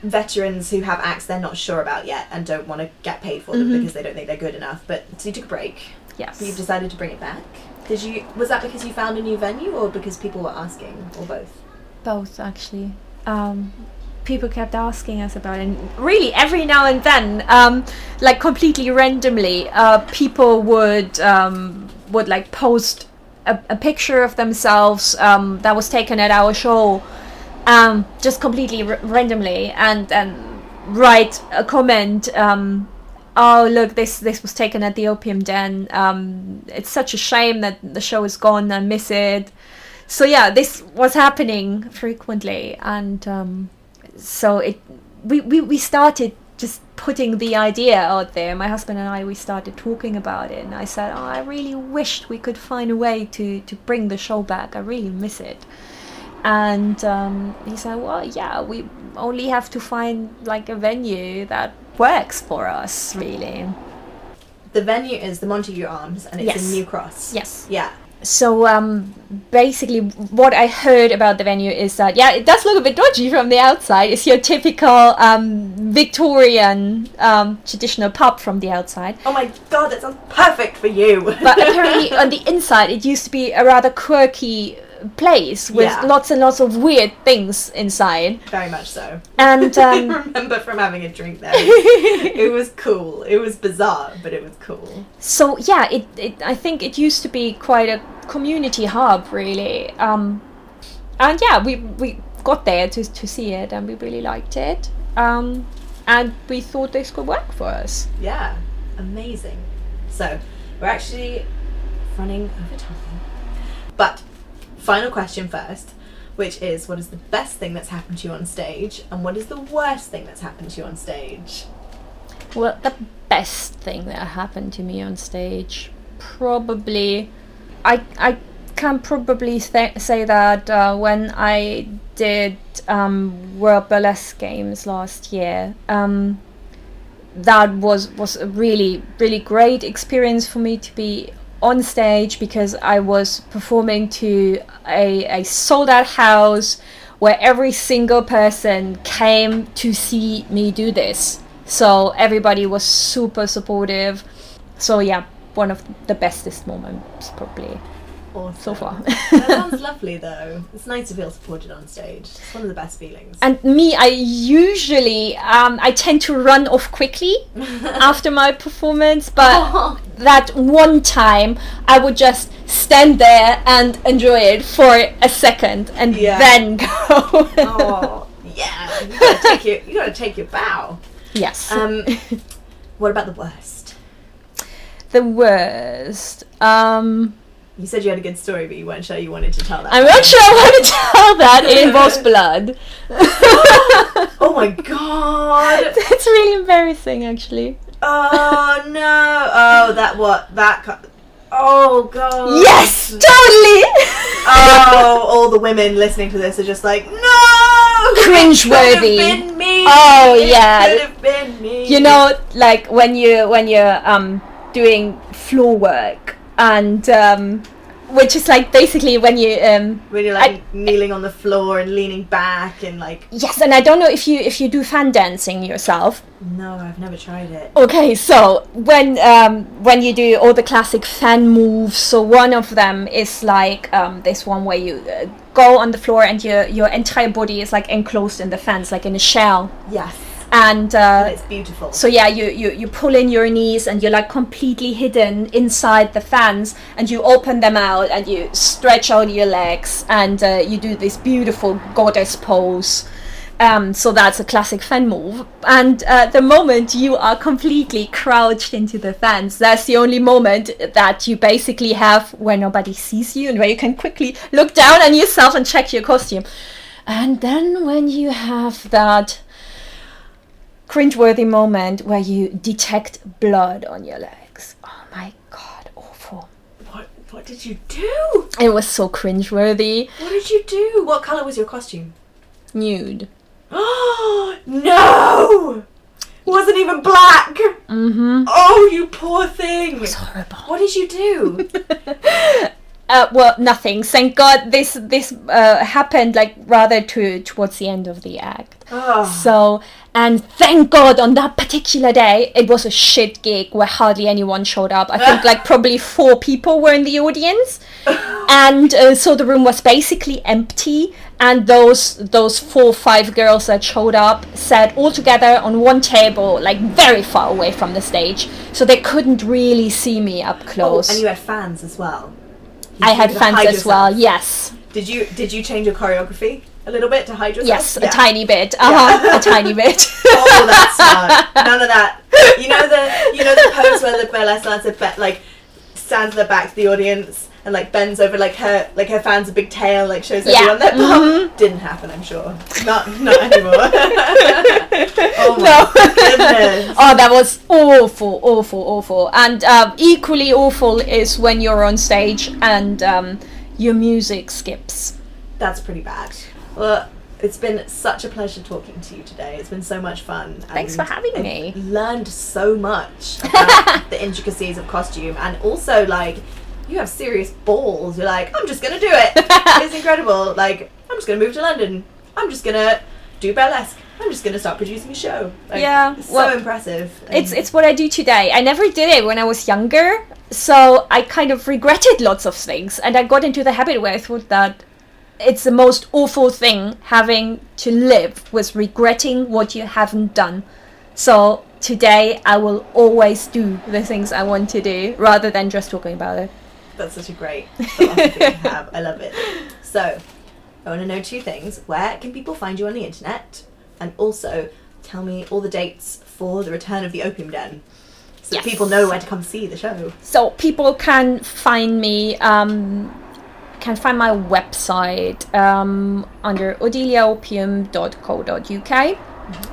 [0.02, 3.42] veterans who have acts they're not sure about yet and don't want to get paid
[3.42, 3.78] for them Mhm.
[3.78, 4.82] because they don't think they're good enough.
[4.86, 5.76] But so you took a break.
[6.18, 6.38] Yes.
[6.38, 7.42] So you've decided to bring it back.
[7.88, 8.24] Did you?
[8.36, 11.52] Was that because you found a new venue, or because people were asking, or both?
[12.04, 12.92] both actually
[13.26, 13.72] um,
[14.24, 17.84] people kept asking us about it and really every now and then um,
[18.20, 23.08] like completely randomly uh, people would um, would like post
[23.46, 27.02] a, a picture of themselves um, that was taken at our show
[27.66, 30.34] um, just completely r- randomly and and
[30.88, 32.88] write a comment um,
[33.36, 37.60] oh look this this was taken at the opium den um, it's such a shame
[37.60, 39.52] that the show is gone i miss it
[40.06, 43.68] so yeah this was happening frequently and um,
[44.16, 44.80] so it
[45.24, 49.34] we, we we started just putting the idea out there my husband and i we
[49.34, 52.96] started talking about it and i said oh i really wished we could find a
[52.96, 55.66] way to to bring the show back i really miss it
[56.44, 61.74] and um, he said well yeah we only have to find like a venue that
[61.98, 63.68] works for us really
[64.72, 66.64] The venue is the Montague Arms, and it's Yes.
[66.64, 67.32] in New Cross.
[67.34, 67.90] yes Yeah.
[68.22, 69.12] So um,
[69.50, 72.96] basically what i heard about the venue is that yeah it does look a bit
[72.96, 74.88] dodgy from the outside it's your typical
[75.18, 80.86] um, victorian um, traditional pub from the outside Oh my god, that sounds perfect for
[80.86, 81.20] you.
[81.22, 84.78] but apparently on the inside it used to be a rather quirky
[85.16, 86.02] place with Yeah.
[86.02, 89.20] lots and lots of weird things inside Very much so.
[89.38, 91.52] and I um, remember from having a drink there.
[91.56, 93.22] it was cool.
[93.22, 95.04] It was bizarre, but it was cool.
[95.18, 99.90] so yeah it, it i think it used to be quite a community hub really
[99.98, 100.40] um
[101.18, 104.90] and yeah we we got there to, to see it and we really liked it
[105.16, 105.66] um
[106.06, 108.56] and we thought this could work for us Yeah,
[108.98, 109.58] amazing.
[110.08, 110.38] So,
[110.80, 111.44] we're actually
[112.16, 113.20] running over time.
[113.96, 114.22] But,
[114.86, 115.90] final question first,
[116.36, 119.36] which is what is the best thing that's happened to you on stage, and what
[119.36, 121.66] is the worst thing that's happened to you on stage?
[122.56, 122.94] well the
[123.28, 127.28] best thing that happened to me on stage probably
[127.84, 128.36] i i
[128.74, 132.56] can probably th- say that uh, when i did
[132.88, 136.40] um, world burlesque games last year um,
[137.34, 141.30] that was was a really really great experience for me to be
[141.62, 146.80] on stage because I was performing to a, a sold out house
[147.18, 154.22] where every single person came to see me do this So everybody was super supportive.
[154.78, 157.78] So yeah, one of the bestest moments probably
[158.36, 158.60] Awesome.
[158.62, 159.00] so far.
[159.02, 160.62] that sounds lovely though.
[160.74, 162.20] It's nice to feel supported on stage.
[162.24, 163.36] It's one of the best feelings.
[163.42, 169.98] and me, I usually um, I tend to run off quickly after my performance, but
[170.18, 171.58] that one time
[171.88, 176.38] I would just stand there and enjoy it for a second and Yeah.
[176.38, 176.86] then go.
[177.58, 179.00] oh, yeah.
[179.02, 180.98] You gotta take your you gotta take your bow.
[181.32, 181.70] yes.
[181.72, 182.04] Um,
[182.98, 183.94] what about the worst?
[185.12, 186.44] the worst.
[186.60, 187.34] Um,
[187.78, 189.82] You said you had a good story, but you weren't sure you wanted to tell
[189.82, 189.92] that.
[189.92, 191.64] I'm not sure I want to tell that.
[191.66, 192.78] It involves blood.
[194.40, 195.94] oh my god!
[195.94, 197.78] That's really embarrassing, actually.
[198.00, 199.50] Oh no!
[199.52, 200.84] Oh, that what that?
[200.84, 200.98] co-
[201.52, 202.62] Oh god!
[202.62, 203.82] Yes, totally.
[204.48, 208.14] Oh, all the women listening to this are just like, no!
[208.24, 209.16] Cringeworthy.
[209.16, 209.84] It could have been me.
[209.86, 210.88] Oh, It yeah.
[210.88, 211.86] could have been me.
[211.86, 214.40] you know, like when you when you're um
[214.72, 217.62] doing floor work and um,
[218.08, 222.22] which is like basically when you um you're like kneeling on the floor and leaning
[222.24, 225.62] back and like, yes, and I don't know if you if you do fan dancing
[225.62, 226.22] yourself.
[226.40, 227.72] no, I've never tried it.
[227.76, 232.70] Okay, so when um, when you do all the classic fan moves, so one of
[232.74, 236.66] them is like um, this one where you uh, go on the floor and your
[236.68, 240.16] your entire body is like enclosed in the fans, like in a shell, Yes,
[240.56, 240.94] and.
[240.94, 241.92] and Uh, it's beautiful.
[241.92, 246.08] so yeah, you, you you pull in your knees and you're like completely hidden inside
[246.12, 250.62] the fans, and you open them out and you stretch out your legs and uh,
[250.70, 253.08] you do this beautiful goddess pose.
[253.58, 255.46] Um, so that's a classic fan move.
[255.64, 260.70] And uh, the moment you are completely crouched into the fans, that's the only moment
[260.94, 265.00] that you basically have where nobody sees you and where you can quickly look down
[265.00, 266.44] on yourself and check your costume.
[267.06, 269.40] And then when you have that
[270.88, 274.76] cringeworthy moment where you detect blood on your legs.
[274.84, 276.48] Oh my god, awful.
[276.90, 278.48] what what did you do?
[278.60, 280.08] It was so cringeworthy.
[280.20, 281.04] What did you do?
[281.04, 282.14] What color was your costume?
[282.74, 283.28] Nude.
[283.70, 285.84] Oh no!
[286.46, 287.54] It wasn't even black.
[287.88, 288.44] Mm-hmm.
[288.46, 290.00] Oh, you poor thing.
[290.00, 290.56] It's horrible.
[290.66, 291.68] What did you do?
[293.08, 294.02] Uh, well, nothing.
[294.02, 298.84] Thank God this this uh, happened like rather to towards the end of the act.
[298.90, 299.24] Oh.
[299.24, 299.80] So,
[300.16, 304.64] and thank God on that particular day, it was a shit gig where hardly anyone
[304.64, 305.08] showed up.
[305.10, 307.80] I think like probably four people were in the audience.
[308.48, 311.14] And uh, so the room was basically empty.
[311.38, 316.58] And those those four five girls that showed up sat all together on one table,
[316.62, 320.72] like very far away from the stage, so they couldn't really see me up Oh,
[320.72, 321.10] close.
[321.10, 322.32] and you had fans as well.
[322.98, 324.10] You I had fans as well.
[324.16, 327.68] Yes, Did you did you change your choreography a little bit to hide yourself?
[327.68, 328.08] yes, Yeah.
[328.08, 328.74] a tiny bit.
[328.78, 330.10] Uh-huh, a tiny bit.
[330.28, 330.98] Oh, that's.
[331.54, 332.20] None of that.
[332.58, 335.40] You know the you know the pose where the burlesque dancer be- like
[335.94, 339.18] stands at the back to the audience and like bends over like her like her
[339.20, 340.60] fan's a big tail like shows Yeah.
[340.70, 341.50] everyone bum.
[341.50, 341.56] Mhm.
[341.56, 342.56] Didn't happen, I'm sure.
[342.84, 343.74] Not not anymore.
[345.38, 345.90] oh my no.
[346.14, 346.96] goodness.
[346.98, 349.30] oh, that was awful, awful, awful.
[349.32, 353.38] And um, equally awful is when you're on stage and um,
[353.78, 355.16] your music skips.
[355.58, 356.36] That's pretty bad.
[356.76, 357.08] Well,
[357.40, 359.56] it's been such a pleasure talking to you today.
[359.56, 360.60] It's been so much fun.
[360.60, 361.72] Thanks for having I've me.
[361.74, 366.36] Learned so much about the intricacies of costume, and also like
[366.88, 368.16] you have serious balls.
[368.16, 369.32] You're like, I'm just gonna do it.
[369.36, 370.54] it's incredible.
[370.54, 372.04] Like I'm just gonna move to London.
[372.36, 373.00] I'm just gonna
[373.40, 373.98] do burlesque.
[374.18, 375.52] I'm just gonna start producing a show.
[375.68, 377.10] Like, Yeah, it's well, so impressive.
[377.30, 378.50] It's it's what I do today.
[378.52, 382.54] I never did it when I was younger, so I kind of regretted lots of
[382.54, 384.84] things, and I got into the habit where I thought that
[385.38, 390.62] it's the most awful thing having to live with regretting what you haven't done.
[391.14, 395.90] So today I will always do the things I want to do rather than just
[395.90, 396.50] talking about it.
[396.96, 398.90] That's such a great philosophy to have.
[398.92, 399.34] I love it.
[399.82, 400.18] So,
[400.84, 401.80] I want to know two things.
[401.86, 403.64] Where can people find you on the internet?
[404.00, 404.68] And also,
[405.02, 407.82] tell me all the dates for the return of the Opium Den.
[408.42, 408.64] So Yes.
[408.64, 410.12] people know where to come see the show.
[410.22, 413.12] So people can find me um,
[413.86, 419.18] can find my website um, under odeliaopium.co.uk.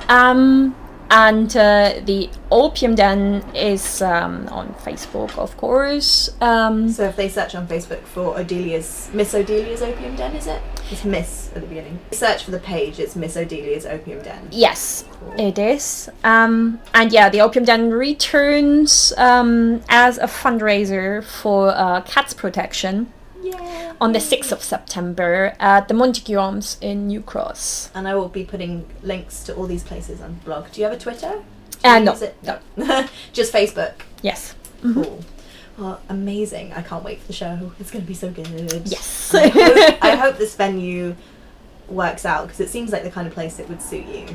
[0.10, 0.76] Um,
[1.10, 6.30] and uh, the Opium Den is um, on Facebook, of course.
[6.42, 10.62] Um, So if they search on Facebook for Odelia's Miss Odelia's Opium Den, is it?
[10.92, 12.00] It's Miss at the beginning.
[12.12, 13.00] Search for the page.
[13.00, 14.48] It's Miss Odelia's Opium Den.
[14.52, 15.34] yes, Cool.
[15.40, 16.10] it is.
[16.24, 23.12] Um, and yeah, the Opium Den returns um, as a fundraiser for uh, cats protection
[24.02, 27.90] On the 6th of September at the Montague Arms in New Cross.
[27.96, 30.72] And I will be putting links to all these places on the blog.
[30.72, 31.44] Do you have a Twitter?
[31.84, 32.60] You Uh, no?
[32.78, 33.08] No.
[33.34, 33.94] Just Facebook.
[34.22, 34.56] Yes.
[34.82, 35.24] Cool.
[35.78, 36.72] Well, amazing.
[36.74, 37.72] I can't wait for the show.
[37.80, 38.48] It's going to be so good.
[38.86, 39.34] Yes.
[39.34, 41.16] I hope, I hope this venue
[41.90, 44.26] works out because it seems like the kind of place that would suit you.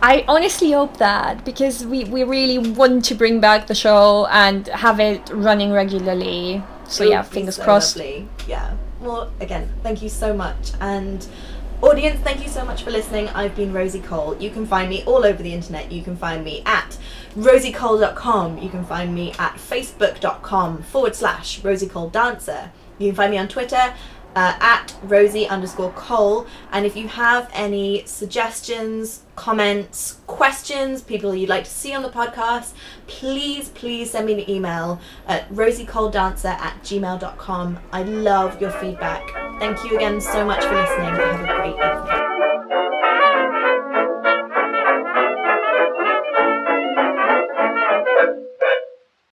[0.00, 4.66] I honestly hope that because we, we really want to bring back the show and
[4.68, 6.62] have it running regularly.
[6.86, 7.96] So It yeah, fingers so crossed.
[7.96, 8.28] Lovely.
[8.46, 8.76] Yeah.
[9.00, 10.72] Well, again, thank you so much.
[10.80, 11.26] And
[11.82, 13.28] audience, thank you so much for listening.
[13.30, 14.36] I've been Rosie Cole.
[14.38, 15.90] You can find me all over the internet.
[15.90, 16.96] You can find me at
[17.36, 18.58] rosiecole.com.
[18.58, 22.70] You can find me at facebook.com forward slash Rosie Cole Dancer.
[22.98, 23.94] You can find me on Twitter
[24.34, 26.46] uh, at Rosie underscore Cole.
[26.70, 32.10] And if you have any suggestions, comments, questions, people you'd like to see on the
[32.10, 32.74] podcast,
[33.06, 37.78] please, please send me an email at rosiecoledancer at gmail.com.
[37.92, 39.26] I love your feedback.
[39.58, 41.14] Thank you again so much for listening.
[41.14, 42.32] Have a great evening.